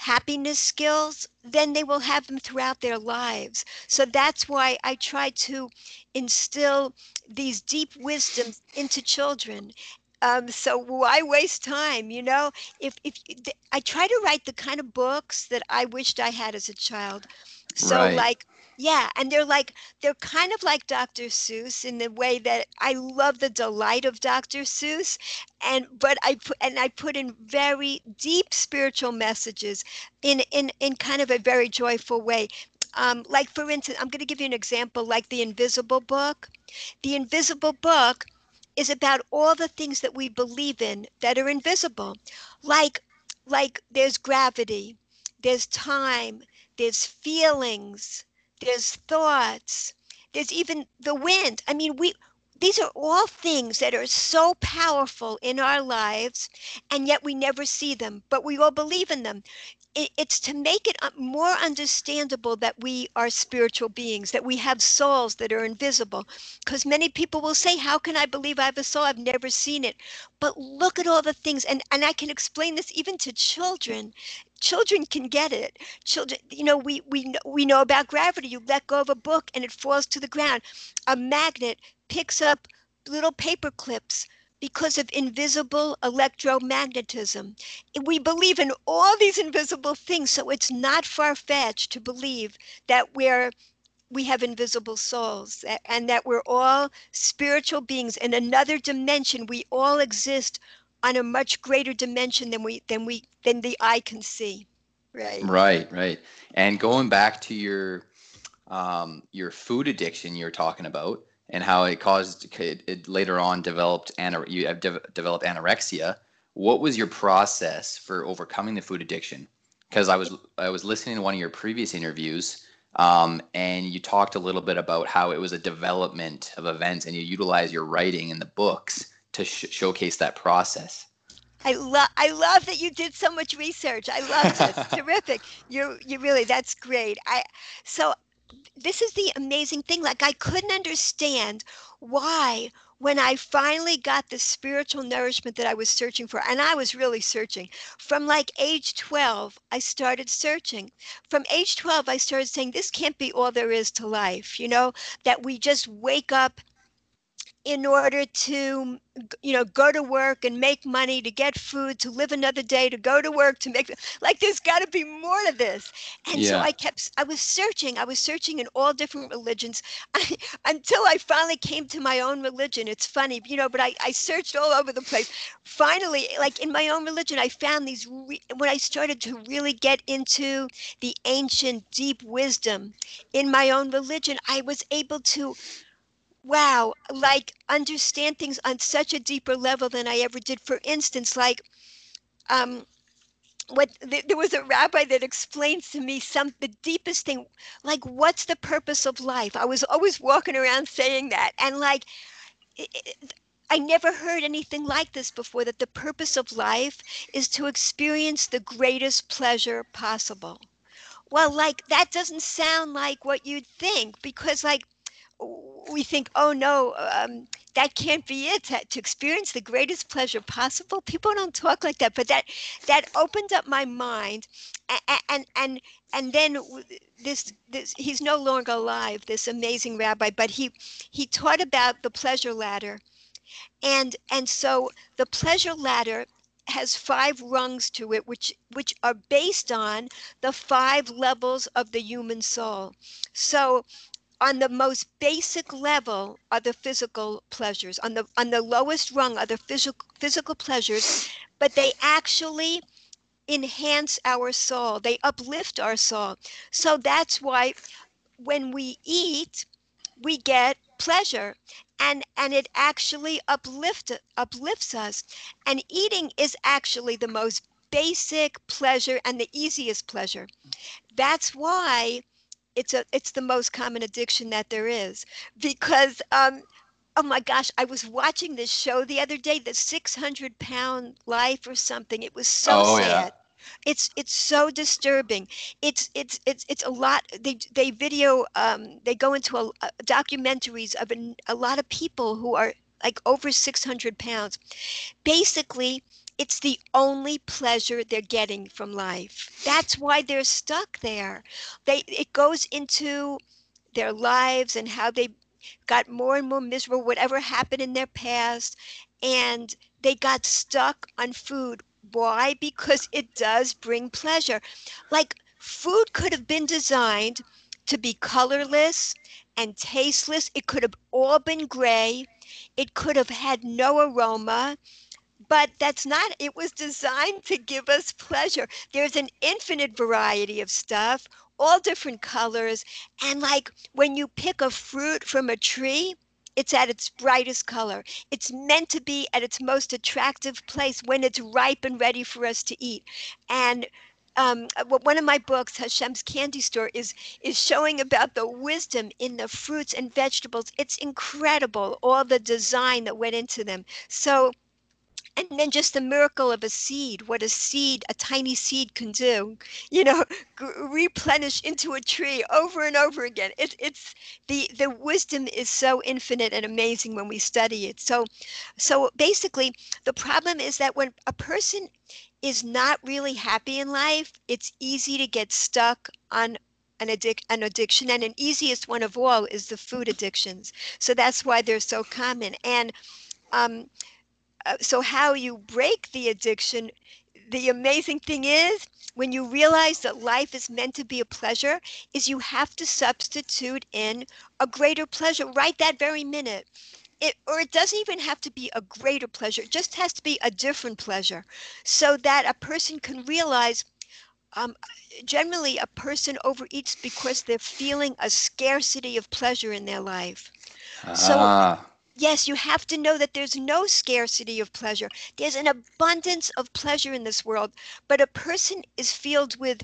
happiness 0.00 0.58
skills, 0.58 1.28
then 1.44 1.72
they 1.72 1.84
will 1.84 2.00
have 2.00 2.26
them 2.26 2.38
throughout 2.38 2.80
their 2.80 2.98
lives. 2.98 3.64
So 3.88 4.04
that's 4.06 4.48
why 4.48 4.78
I 4.84 4.94
try 4.96 5.30
to 5.30 5.70
instill 6.14 6.94
these 7.28 7.60
deep 7.60 7.90
wisdoms 7.96 8.62
into 8.74 9.02
children 9.02 9.72
um, 10.22 10.48
so 10.48 10.78
why 10.78 11.22
waste 11.22 11.64
time? 11.64 12.10
You 12.10 12.22
know, 12.22 12.50
if 12.80 12.96
if 13.04 13.14
I 13.72 13.80
try 13.80 14.06
to 14.06 14.20
write 14.24 14.44
the 14.46 14.52
kind 14.52 14.80
of 14.80 14.92
books 14.94 15.46
that 15.48 15.62
I 15.68 15.84
wished 15.86 16.20
I 16.20 16.30
had 16.30 16.54
as 16.54 16.68
a 16.68 16.74
child. 16.74 17.26
So 17.74 18.06
right. 18.06 18.14
like 18.14 18.46
yeah, 18.80 19.10
and 19.16 19.30
they're 19.30 19.44
like 19.44 19.74
they're 20.00 20.14
kind 20.14 20.52
of 20.54 20.62
like 20.62 20.86
Dr. 20.86 21.24
Seuss 21.24 21.84
in 21.84 21.98
the 21.98 22.10
way 22.10 22.38
that 22.38 22.66
I 22.78 22.94
love 22.94 23.38
the 23.38 23.50
delight 23.50 24.06
of 24.06 24.20
Dr. 24.20 24.60
Seuss, 24.64 25.18
and 25.62 25.86
but 25.98 26.16
I 26.22 26.36
put 26.36 26.56
and 26.60 26.78
I 26.78 26.88
put 26.88 27.16
in 27.16 27.36
very 27.44 28.00
deep 28.16 28.54
spiritual 28.54 29.12
messages 29.12 29.84
in 30.22 30.40
in 30.50 30.72
in 30.80 30.96
kind 30.96 31.20
of 31.20 31.30
a 31.30 31.38
very 31.38 31.68
joyful 31.68 32.22
way. 32.22 32.48
Um, 32.94 33.24
like 33.28 33.50
for 33.50 33.70
instance, 33.70 33.98
I'm 34.00 34.08
going 34.08 34.20
to 34.20 34.24
give 34.26 34.40
you 34.40 34.46
an 34.46 34.52
example, 34.54 35.04
like 35.04 35.28
the 35.28 35.42
Invisible 35.42 36.00
Book. 36.00 36.48
The 37.02 37.14
Invisible 37.14 37.74
Book 37.74 38.24
is 38.76 38.88
about 38.88 39.20
all 39.30 39.54
the 39.54 39.68
things 39.68 40.00
that 40.00 40.14
we 40.14 40.28
believe 40.28 40.80
in 40.80 41.06
that 41.20 41.38
are 41.38 41.48
invisible 41.48 42.16
like 42.62 43.02
like 43.46 43.80
there's 43.90 44.16
gravity 44.16 44.96
there's 45.42 45.66
time 45.66 46.42
there's 46.78 47.04
feelings 47.04 48.24
there's 48.60 48.96
thoughts 48.96 49.94
there's 50.32 50.52
even 50.52 50.86
the 51.00 51.14
wind. 51.14 51.62
I 51.68 51.74
mean 51.74 51.96
we 51.96 52.14
these 52.58 52.78
are 52.78 52.90
all 52.94 53.26
things 53.26 53.78
that 53.78 53.94
are 53.94 54.06
so 54.06 54.54
powerful 54.60 55.38
in 55.42 55.58
our 55.58 55.82
lives 55.82 56.48
and 56.90 57.08
yet 57.08 57.24
we 57.24 57.34
never 57.34 57.64
see 57.64 57.94
them 57.94 58.22
but 58.30 58.44
we 58.44 58.58
all 58.58 58.70
believe 58.70 59.10
in 59.10 59.22
them 59.22 59.42
it's 59.94 60.38
to 60.40 60.54
make 60.54 60.86
it 60.86 60.96
uh, 61.02 61.10
more 61.16 61.50
understandable 61.50 62.56
that 62.56 62.78
we 62.78 63.08
are 63.16 63.28
spiritual 63.28 63.88
beings, 63.88 64.30
that 64.30 64.44
we 64.44 64.56
have 64.56 64.80
souls 64.80 65.34
that 65.36 65.52
are 65.52 65.64
invisible. 65.64 66.26
Because 66.64 66.86
many 66.86 67.08
people 67.08 67.40
will 67.40 67.54
say, 67.56 67.76
How 67.76 67.98
can 67.98 68.16
I 68.16 68.26
believe 68.26 68.58
I 68.58 68.64
have 68.66 68.78
a 68.78 68.84
soul? 68.84 69.04
I've 69.04 69.18
never 69.18 69.50
seen 69.50 69.84
it. 69.84 69.96
But 70.38 70.56
look 70.56 70.98
at 70.98 71.06
all 71.08 71.22
the 71.22 71.32
things, 71.32 71.64
and, 71.64 71.82
and 71.90 72.04
I 72.04 72.12
can 72.12 72.30
explain 72.30 72.76
this 72.76 72.92
even 72.94 73.18
to 73.18 73.32
children. 73.32 74.14
Children 74.60 75.06
can 75.06 75.28
get 75.28 75.52
it. 75.52 75.78
Children, 76.04 76.40
you 76.50 76.64
know, 76.64 76.76
we, 76.76 77.02
we, 77.08 77.34
we 77.44 77.66
know 77.66 77.80
about 77.80 78.06
gravity. 78.06 78.48
You 78.48 78.62
let 78.66 78.86
go 78.86 79.00
of 79.00 79.08
a 79.08 79.14
book 79.14 79.50
and 79.54 79.64
it 79.64 79.72
falls 79.72 80.06
to 80.06 80.20
the 80.20 80.28
ground. 80.28 80.62
A 81.06 81.16
magnet 81.16 81.78
picks 82.08 82.40
up 82.40 82.68
little 83.08 83.32
paper 83.32 83.70
clips 83.70 84.26
because 84.60 84.98
of 84.98 85.08
invisible 85.12 85.96
electromagnetism. 86.02 87.58
We 88.04 88.18
believe 88.18 88.58
in 88.58 88.72
all 88.86 89.16
these 89.18 89.38
invisible 89.38 89.94
things, 89.94 90.30
so 90.30 90.50
it's 90.50 90.70
not 90.70 91.04
far 91.04 91.34
fetched 91.34 91.90
to 91.92 92.00
believe 92.00 92.56
that 92.86 93.14
we're 93.14 93.50
we 94.12 94.24
have 94.24 94.42
invisible 94.42 94.96
souls 94.96 95.64
and 95.84 96.08
that 96.08 96.26
we're 96.26 96.42
all 96.44 96.90
spiritual 97.12 97.80
beings 97.80 98.16
in 98.16 98.34
another 98.34 98.76
dimension. 98.76 99.46
We 99.46 99.64
all 99.70 100.00
exist 100.00 100.58
on 101.02 101.16
a 101.16 101.22
much 101.22 101.62
greater 101.62 101.92
dimension 101.92 102.50
than 102.50 102.62
we 102.62 102.82
than 102.88 103.06
we 103.06 103.24
than 103.44 103.60
the 103.60 103.76
eye 103.80 104.00
can 104.00 104.20
see. 104.22 104.66
Right. 105.14 105.44
Right 105.44 105.90
right. 105.90 106.20
And 106.54 106.78
going 106.78 107.08
back 107.08 107.40
to 107.42 107.54
your 107.54 108.06
um, 108.68 109.22
your 109.32 109.50
food 109.50 109.88
addiction 109.88 110.36
you're 110.36 110.50
talking 110.50 110.86
about 110.86 111.24
and 111.50 111.62
how 111.62 111.84
it 111.84 112.00
caused 112.00 112.58
it, 112.60 112.82
it 112.86 113.08
later 113.08 113.38
on 113.38 113.62
developed 113.62 114.12
and 114.18 114.36
you 114.48 114.66
have 114.66 114.80
de- 114.80 115.00
developed 115.14 115.44
anorexia. 115.44 116.16
What 116.54 116.80
was 116.80 116.96
your 116.96 117.06
process 117.06 117.98
for 117.98 118.24
overcoming 118.24 118.74
the 118.74 118.80
food 118.80 119.02
addiction? 119.02 119.48
Because 119.88 120.08
I 120.08 120.16
was 120.16 120.32
I 120.56 120.68
was 120.70 120.84
listening 120.84 121.16
to 121.16 121.22
one 121.22 121.34
of 121.34 121.40
your 121.40 121.50
previous 121.50 121.94
interviews, 121.94 122.64
um, 122.96 123.42
and 123.54 123.86
you 123.86 124.00
talked 124.00 124.36
a 124.36 124.40
little 124.40 124.60
bit 124.60 124.78
about 124.78 125.08
how 125.08 125.32
it 125.32 125.40
was 125.40 125.52
a 125.52 125.58
development 125.58 126.52
of 126.56 126.66
events, 126.66 127.06
and 127.06 127.14
you 127.14 127.22
utilize 127.22 127.72
your 127.72 127.84
writing 127.84 128.30
in 128.30 128.38
the 128.38 128.46
books 128.46 129.12
to 129.32 129.44
sh- 129.44 129.66
showcase 129.70 130.16
that 130.16 130.36
process. 130.36 131.06
I 131.64 131.74
love 131.74 132.08
I 132.16 132.30
love 132.30 132.66
that 132.66 132.80
you 132.80 132.90
did 132.90 133.14
so 133.14 133.30
much 133.30 133.56
research. 133.56 134.08
I 134.08 134.20
love 134.20 134.56
this. 134.58 134.86
Terrific. 134.94 135.42
You 135.68 135.98
you 136.06 136.18
really 136.18 136.44
that's 136.44 136.74
great. 136.74 137.18
I 137.26 137.42
so 137.84 138.14
this 138.82 139.02
is 139.02 139.12
the 139.12 139.32
amazing 139.36 139.82
thing. 139.82 140.02
Like 140.02 140.22
I 140.22 140.32
couldn't 140.32 140.72
understand 140.72 141.64
why 141.98 142.70
when 142.98 143.18
I 143.18 143.36
finally 143.36 143.96
got 143.96 144.28
the 144.28 144.38
spiritual 144.38 145.02
nourishment 145.02 145.56
that 145.56 145.66
I 145.66 145.74
was 145.74 145.88
searching 145.88 146.26
for, 146.26 146.42
and 146.46 146.60
I 146.60 146.74
was 146.74 146.94
really 146.94 147.20
searching 147.20 147.70
from 147.98 148.26
like 148.26 148.50
age 148.58 148.94
12, 148.94 149.58
I 149.72 149.78
started 149.78 150.28
searching. 150.28 150.92
From 151.30 151.44
age 151.50 151.76
12, 151.76 152.08
I 152.08 152.16
started 152.18 152.48
saying, 152.48 152.72
This 152.72 152.90
can't 152.90 153.16
be 153.16 153.32
all 153.32 153.52
there 153.52 153.70
is 153.70 153.90
to 153.92 154.06
life, 154.06 154.60
you 154.60 154.68
know, 154.68 154.92
that 155.24 155.42
we 155.42 155.58
just 155.58 155.88
wake 155.88 156.30
up 156.30 156.60
in 157.64 157.84
order 157.86 158.24
to 158.24 158.98
you 159.42 159.52
know 159.52 159.64
go 159.64 159.92
to 159.92 160.02
work 160.02 160.44
and 160.44 160.60
make 160.60 160.84
money 160.86 161.20
to 161.20 161.30
get 161.30 161.58
food 161.58 161.98
to 161.98 162.10
live 162.10 162.32
another 162.32 162.62
day 162.62 162.88
to 162.88 162.96
go 162.96 163.20
to 163.20 163.30
work 163.30 163.58
to 163.58 163.70
make 163.70 163.90
like 164.22 164.38
there's 164.40 164.60
got 164.60 164.80
to 164.80 164.86
be 164.88 165.04
more 165.04 165.40
to 165.46 165.52
this. 165.56 165.92
And 166.32 166.42
yeah. 166.42 166.50
so 166.50 166.58
i 166.58 166.72
kept 166.72 167.10
i 167.18 167.24
was 167.24 167.40
searching 167.40 167.98
i 167.98 168.04
was 168.04 168.18
searching 168.18 168.58
in 168.58 168.66
all 168.74 168.92
different 168.92 169.30
religions 169.30 169.82
I, 170.14 170.36
until 170.66 171.02
i 171.06 171.16
finally 171.18 171.56
came 171.56 171.86
to 171.88 172.00
my 172.00 172.20
own 172.20 172.42
religion. 172.42 172.88
It's 172.88 173.06
funny 173.06 173.40
you 173.46 173.56
know 173.56 173.68
but 173.68 173.80
i, 173.80 173.94
I 174.02 174.12
searched 174.12 174.56
all 174.56 174.72
over 174.72 174.92
the 174.92 175.02
place. 175.02 175.30
Finally 175.64 176.26
like 176.38 176.60
in 176.60 176.72
my 176.72 176.88
own 176.88 177.04
religion 177.04 177.38
i 177.38 177.48
found 177.48 177.86
these 177.86 178.06
re- 178.06 178.40
when 178.56 178.68
i 178.70 178.76
started 178.76 179.20
to 179.22 179.38
really 179.48 179.72
get 179.72 180.02
into 180.06 180.68
the 181.00 181.14
ancient 181.24 181.84
deep 181.90 182.22
wisdom 182.22 182.94
in 183.32 183.50
my 183.50 183.70
own 183.70 183.90
religion 183.90 184.36
i 184.48 184.60
was 184.62 184.84
able 184.90 185.20
to 185.20 185.54
wow, 186.42 186.94
like 187.12 187.52
understand 187.68 188.38
things 188.38 188.58
on 188.64 188.78
such 188.78 189.12
a 189.12 189.20
deeper 189.20 189.56
level 189.56 189.88
than 189.88 190.06
I 190.08 190.18
ever 190.18 190.38
did. 190.40 190.60
For 190.60 190.80
instance, 190.84 191.36
like 191.36 191.62
um, 192.50 192.86
what 193.68 193.90
th- 194.08 194.26
there 194.26 194.36
was 194.36 194.52
a 194.52 194.64
rabbi 194.64 195.04
that 195.04 195.22
explained 195.22 195.82
to 195.84 196.00
me 196.00 196.20
some 196.20 196.54
the 196.60 196.68
deepest 196.82 197.26
thing, 197.26 197.46
like 197.84 198.04
what's 198.04 198.44
the 198.46 198.56
purpose 198.56 199.06
of 199.06 199.20
life? 199.20 199.56
I 199.56 199.64
was 199.64 199.84
always 199.84 200.20
walking 200.20 200.56
around 200.56 200.88
saying 200.88 201.30
that, 201.30 201.52
and 201.58 201.78
like. 201.78 202.04
It, 202.76 202.88
it, 202.94 203.34
I 203.70 203.78
never 203.78 204.12
heard 204.12 204.42
anything 204.42 204.84
like 204.84 205.12
this 205.12 205.30
before 205.30 205.64
that 205.64 205.78
the 205.78 205.86
purpose 205.86 206.36
of 206.36 206.52
life 206.52 206.98
is 207.32 207.48
to 207.50 207.66
experience 207.66 208.46
the 208.46 208.60
greatest 208.60 209.28
pleasure 209.28 209.84
possible. 209.84 210.60
Well, 211.30 211.50
like 211.52 211.86
that 211.88 212.10
doesn't 212.10 212.42
sound 212.42 212.92
like 212.94 213.24
what 213.24 213.46
you'd 213.46 213.66
think 213.66 214.20
because, 214.22 214.64
like, 214.64 214.82
we 215.90 216.02
think, 216.02 216.30
oh 216.34 216.52
no, 216.52 216.94
um, 216.98 217.46
that 217.74 217.94
can't 217.94 218.26
be 218.26 218.48
it. 218.48 218.64
To, 218.64 218.78
to, 218.84 218.98
experience 218.98 219.52
the 219.52 219.60
greatest 219.60 220.08
pleasure 220.08 220.40
possible, 220.40 221.00
people 221.02 221.32
don't 221.34 221.54
talk 221.54 221.84
like 221.84 221.98
that. 221.98 222.14
But 222.14 222.28
that 222.28 222.44
that 222.86 223.10
opened 223.16 223.52
up 223.52 223.66
my 223.66 223.84
mind, 223.84 224.46
and 224.88 225.20
and 225.28 225.46
and, 225.56 225.80
and 226.12 226.32
then 226.32 226.58
this 227.22 227.52
this 227.68 227.94
he's 227.96 228.20
no 228.20 228.36
longer 228.36 228.72
alive. 228.72 229.26
This 229.26 229.48
amazing 229.48 229.98
rabbi, 229.98 230.30
but 230.30 230.50
he 230.50 230.72
he 231.10 231.26
taught 231.26 231.60
about 231.60 232.02
the 232.02 232.10
pleasure 232.10 232.54
ladder, 232.54 232.98
and 233.82 234.16
and 234.30 234.48
so 234.48 234.90
the 235.16 235.26
pleasure 235.26 235.74
ladder 235.74 236.26
has 236.68 236.94
five 236.96 237.40
rungs 237.40 237.90
to 237.90 238.12
it 238.12 238.26
which 238.28 238.54
which 238.74 238.94
are 239.02 239.14
based 239.14 239.72
on 239.72 240.08
the 240.40 240.52
five 240.52 241.10
levels 241.10 241.66
of 241.68 241.90
the 241.90 242.00
human 242.00 242.40
soul 242.40 242.94
so 243.32 243.84
on 244.40 244.58
the 244.58 244.68
most 244.68 245.06
basic 245.20 245.72
level 245.72 246.38
are 246.50 246.60
the 246.60 246.72
physical 246.72 247.42
pleasures 247.50 247.98
on 248.00 248.14
the 248.14 248.26
on 248.36 248.50
the 248.50 248.62
lowest 248.62 249.10
rung 249.10 249.36
are 249.38 249.46
the 249.46 249.58
physical 249.58 250.06
physical 250.18 250.54
pleasures 250.54 251.28
but 251.58 251.74
they 251.74 251.92
actually 252.00 252.82
enhance 253.48 254.18
our 254.24 254.52
soul. 254.52 255.00
They 255.00 255.18
uplift 255.22 255.78
our 255.80 255.96
soul. 255.96 256.36
So 256.70 256.96
that's 256.96 257.40
why 257.42 257.74
when 258.36 258.70
we 258.72 258.98
eat 259.04 259.66
we 260.20 260.36
get 260.36 260.76
pleasure 260.98 261.56
and 261.98 262.24
and 262.36 262.52
it 262.54 262.68
actually 262.74 263.40
uplift 263.48 264.12
uplifts 264.36 264.94
us. 264.94 265.24
And 265.66 265.82
eating 265.88 266.32
is 266.36 266.56
actually 266.64 267.16
the 267.16 267.28
most 267.28 267.62
basic 267.90 268.64
pleasure 268.66 269.20
and 269.24 269.40
the 269.40 269.48
easiest 269.52 270.06
pleasure. 270.06 270.48
That's 271.14 271.54
why 271.54 272.22
it's 272.76 272.94
a 272.94 273.04
it's 273.12 273.32
the 273.32 273.40
most 273.42 273.72
common 273.72 274.02
addiction 274.02 274.50
that 274.50 274.70
there 274.70 274.88
is 274.88 275.24
because 275.60 276.22
um 276.32 276.62
oh 277.16 277.22
my 277.22 277.40
gosh 277.40 277.70
i 277.78 277.84
was 277.84 278.06
watching 278.06 278.54
this 278.56 278.70
show 278.72 279.04
the 279.04 279.20
other 279.20 279.36
day 279.36 279.58
the 279.58 279.74
600 279.74 280.58
pound 280.58 281.16
life 281.26 281.66
or 281.66 281.74
something. 281.74 282.22
It 282.22 282.34
was 282.34 282.48
so 282.48 282.82
oh, 282.82 282.96
sad. 282.98 283.32
Yeah. 283.32 283.90
it's 283.92 284.10
it's 284.16 284.32
so 284.32 284.70
disturbing. 284.70 285.48
It's 285.82 286.10
it's 286.14 286.40
it's 286.46 286.64
it's 286.68 286.84
a 286.84 286.90
lot 286.90 287.22
they 287.40 287.58
they 287.72 287.90
video 287.90 288.44
um 288.56 289.00
they 289.04 289.14
go 289.14 289.34
into 289.34 289.56
a, 289.56 289.70
a 289.82 289.90
documentaries 290.04 290.94
of 290.94 291.10
a, 291.12 291.34
a 291.46 291.54
lot 291.54 291.78
of 291.78 291.88
people 291.88 292.36
who 292.36 292.54
are 292.54 292.74
like 293.02 293.20
over 293.26 293.50
600 293.50 294.18
pounds. 294.18 294.58
Basically 295.24 296.02
it's 296.40 296.58
the 296.60 296.80
only 296.94 297.38
pleasure 297.38 298.02
they're 298.02 298.22
getting 298.22 298.66
from 298.66 298.94
life. 298.94 299.62
That's 299.64 299.98
why 299.98 300.22
they're 300.22 300.44
stuck 300.44 301.00
there. 301.00 301.44
They 301.84 301.98
it 302.08 302.32
goes 302.32 302.64
into 302.72 303.38
their 303.94 304.12
lives 304.12 304.74
and 304.74 304.88
how 304.88 305.10
they 305.10 305.28
got 305.86 306.08
more 306.08 306.36
and 306.36 306.48
more 306.48 306.62
miserable 306.62 307.02
whatever 307.04 307.40
happened 307.40 307.82
in 307.82 307.92
their 307.92 308.06
past 308.06 308.76
and 309.22 309.74
they 310.00 310.14
got 310.14 310.46
stuck 310.46 311.06
on 311.18 311.34
food. 311.34 311.82
Why? 312.12 312.54
Because 312.54 313.08
it 313.12 313.34
does 313.34 313.74
bring 313.74 314.08
pleasure. 314.08 314.62
Like 315.10 315.34
food 315.58 316.14
could 316.14 316.32
have 316.32 316.46
been 316.46 316.64
designed 316.64 317.42
to 317.86 317.98
be 317.98 318.14
colorless 318.14 319.14
and 319.58 319.76
tasteless. 319.76 320.50
It 320.54 320.66
could 320.66 320.82
have 320.84 320.94
all 321.10 321.38
been 321.38 321.66
gray. 321.66 322.24
It 322.78 322.94
could 322.94 323.16
have 323.16 323.28
had 323.28 323.62
no 323.62 323.98
aroma 323.98 324.78
but 325.50 325.70
that's 325.78 326.06
not 326.06 326.34
it 326.38 326.56
was 326.56 326.72
designed 326.72 327.44
to 327.44 327.58
give 327.58 327.90
us 327.90 328.12
pleasure 328.12 328.66
there's 328.94 329.16
an 329.16 329.28
infinite 329.42 329.96
variety 329.96 330.62
of 330.62 330.70
stuff 330.70 331.28
all 331.58 331.78
different 331.80 332.22
colors 332.22 332.84
and 333.22 333.40
like 333.40 333.70
when 333.92 334.16
you 334.16 334.26
pick 334.28 334.62
a 334.62 334.70
fruit 334.70 335.24
from 335.24 335.50
a 335.50 335.56
tree 335.56 336.14
it's 336.56 336.74
at 336.74 336.90
its 336.90 337.08
brightest 337.08 337.66
color. 337.66 338.04
It's 338.30 338.52
meant 338.52 338.88
to 338.90 339.00
be 339.00 339.28
at 339.32 339.42
its 339.42 339.60
most 339.62 339.92
attractive 339.92 340.66
place 340.66 341.00
when 341.04 341.24
it's 341.24 341.40
ripe 341.40 341.84
and 341.84 342.00
ready 342.00 342.24
for 342.24 342.44
us 342.44 342.62
to 342.64 342.84
eat. 342.84 343.04
And 343.48 343.86
um, 344.36 344.68
one 344.86 345.18
of 345.18 345.24
my 345.24 345.38
books, 345.38 345.78
Hashem's 345.78 346.22
Candy 346.22 346.60
Store, 346.60 346.90
is 346.94 347.14
is 347.40 347.58
showing 347.58 348.00
about 348.00 348.34
the 348.34 348.48
wisdom 348.48 349.10
in 349.18 349.36
the 349.36 349.48
fruits 349.48 349.94
and 349.94 350.14
vegetables. 350.14 350.72
It's 350.76 350.98
incredible, 350.98 351.98
all 352.02 352.24
the 352.24 352.38
design 352.38 353.04
that 353.04 353.16
went 353.16 353.36
into 353.36 353.64
them. 353.64 353.84
So 354.08 354.52
and 355.48 355.58
then 355.58 355.70
just 355.70 355.94
the 355.94 356.00
miracle 356.00 356.52
of 356.52 356.62
a 356.64 356.68
seed 356.68 357.22
what 357.28 357.42
a 357.42 357.48
seed 357.48 358.04
a 358.08 358.14
tiny 358.14 358.54
seed 358.54 358.94
can 358.94 359.12
do 359.12 359.56
you 359.90 360.04
know 360.04 360.24
replenish 360.90 361.62
into 361.62 361.94
a 361.94 362.00
tree 362.00 362.44
over 362.50 362.82
and 362.82 362.96
over 362.96 363.24
again. 363.24 363.50
It, 363.58 363.74
it's 363.78 364.14
the 364.48 364.70
the 364.76 364.90
wisdom 364.90 365.48
is 365.48 365.70
so 365.70 366.02
infinite 366.04 366.52
and 366.52 366.64
amazing 366.64 367.14
when 367.14 367.28
we 367.28 367.38
study 367.38 367.86
it. 367.86 368.00
So 368.00 368.24
so 368.78 369.10
basically 369.16 369.74
the 370.04 370.12
problem 370.12 370.60
is 370.60 370.78
that 370.78 370.96
when 370.96 371.12
a 371.26 371.32
person 371.32 371.88
is 372.42 372.64
not 372.64 372.98
really 373.04 373.34
happy 373.34 373.78
in 373.80 373.88
life 373.90 374.32
it's 374.48 374.72
easy 374.80 375.18
to 375.18 375.26
get 375.26 375.52
stuck 375.52 376.10
on 376.30 376.58
an, 377.00 377.08
addic- 377.08 377.44
an 377.48 377.62
addiction 377.62 378.10
and 378.10 378.22
an 378.22 378.34
easiest 378.36 378.88
one 378.88 379.02
of 379.02 379.16
all 379.16 379.46
is 379.46 379.68
the 379.68 379.76
food 379.76 380.08
addictions. 380.08 380.72
So 380.98 381.14
that's 381.14 381.44
why 381.44 381.62
they're 381.62 381.80
so 381.80 382.04
common. 382.04 382.54
And 382.64 382.92
um, 383.52 383.88
uh, 384.66 384.76
so 384.80 385.00
how 385.00 385.34
you 385.34 385.58
break 385.58 386.10
the 386.12 386.28
addiction 386.28 386.90
the 387.50 387.68
amazing 387.68 388.18
thing 388.18 388.44
is 388.44 388.86
when 389.14 389.32
you 389.32 389.44
realize 389.46 390.00
that 390.00 390.18
life 390.22 390.54
is 390.54 390.68
meant 390.70 390.94
to 390.94 391.04
be 391.04 391.20
a 391.20 391.24
pleasure 391.24 391.80
is 392.12 392.28
you 392.28 392.38
have 392.38 392.74
to 392.76 392.86
substitute 392.86 393.84
in 393.92 394.24
a 394.60 394.66
greater 394.66 395.06
pleasure 395.06 395.46
right 395.46 395.76
that 395.78 395.98
very 395.98 396.24
minute 396.24 396.66
it, 397.20 397.34
or 397.46 397.60
it 397.60 397.70
doesn't 397.70 397.98
even 397.98 398.20
have 398.20 398.40
to 398.40 398.50
be 398.50 398.70
a 398.74 398.80
greater 398.80 399.26
pleasure 399.28 399.62
it 399.62 399.70
just 399.70 399.94
has 399.96 400.12
to 400.12 400.22
be 400.22 400.38
a 400.42 400.50
different 400.50 400.98
pleasure 400.98 401.44
so 401.84 402.16
that 402.16 402.44
a 402.46 402.54
person 402.54 402.98
can 402.98 403.24
realize 403.24 403.84
um, 404.54 404.74
generally 405.24 405.76
a 405.78 405.86
person 405.86 406.36
overeats 406.44 406.96
because 407.00 407.42
they're 407.42 407.58
feeling 407.58 408.14
a 408.18 408.30
scarcity 408.30 409.16
of 409.16 409.30
pleasure 409.30 409.72
in 409.72 409.84
their 409.84 410.00
life. 410.00 410.50
So 411.12 411.50
Ah, 411.52 411.89
Yes, 412.20 412.48
you 412.48 412.56
have 412.56 412.86
to 412.88 412.98
know 412.98 413.18
that 413.18 413.34
there's 413.34 413.56
no 413.56 413.86
scarcity 413.86 414.60
of 414.60 414.72
pleasure. 414.72 415.10
There's 415.36 415.56
an 415.56 415.68
abundance 415.68 416.50
of 416.50 416.72
pleasure 416.72 417.12
in 417.14 417.24
this 417.24 417.44
world, 417.44 417.72
but 418.08 418.20
a 418.20 418.26
person 418.26 418.82
is 418.96 419.12
filled 419.12 419.56
with 419.58 419.82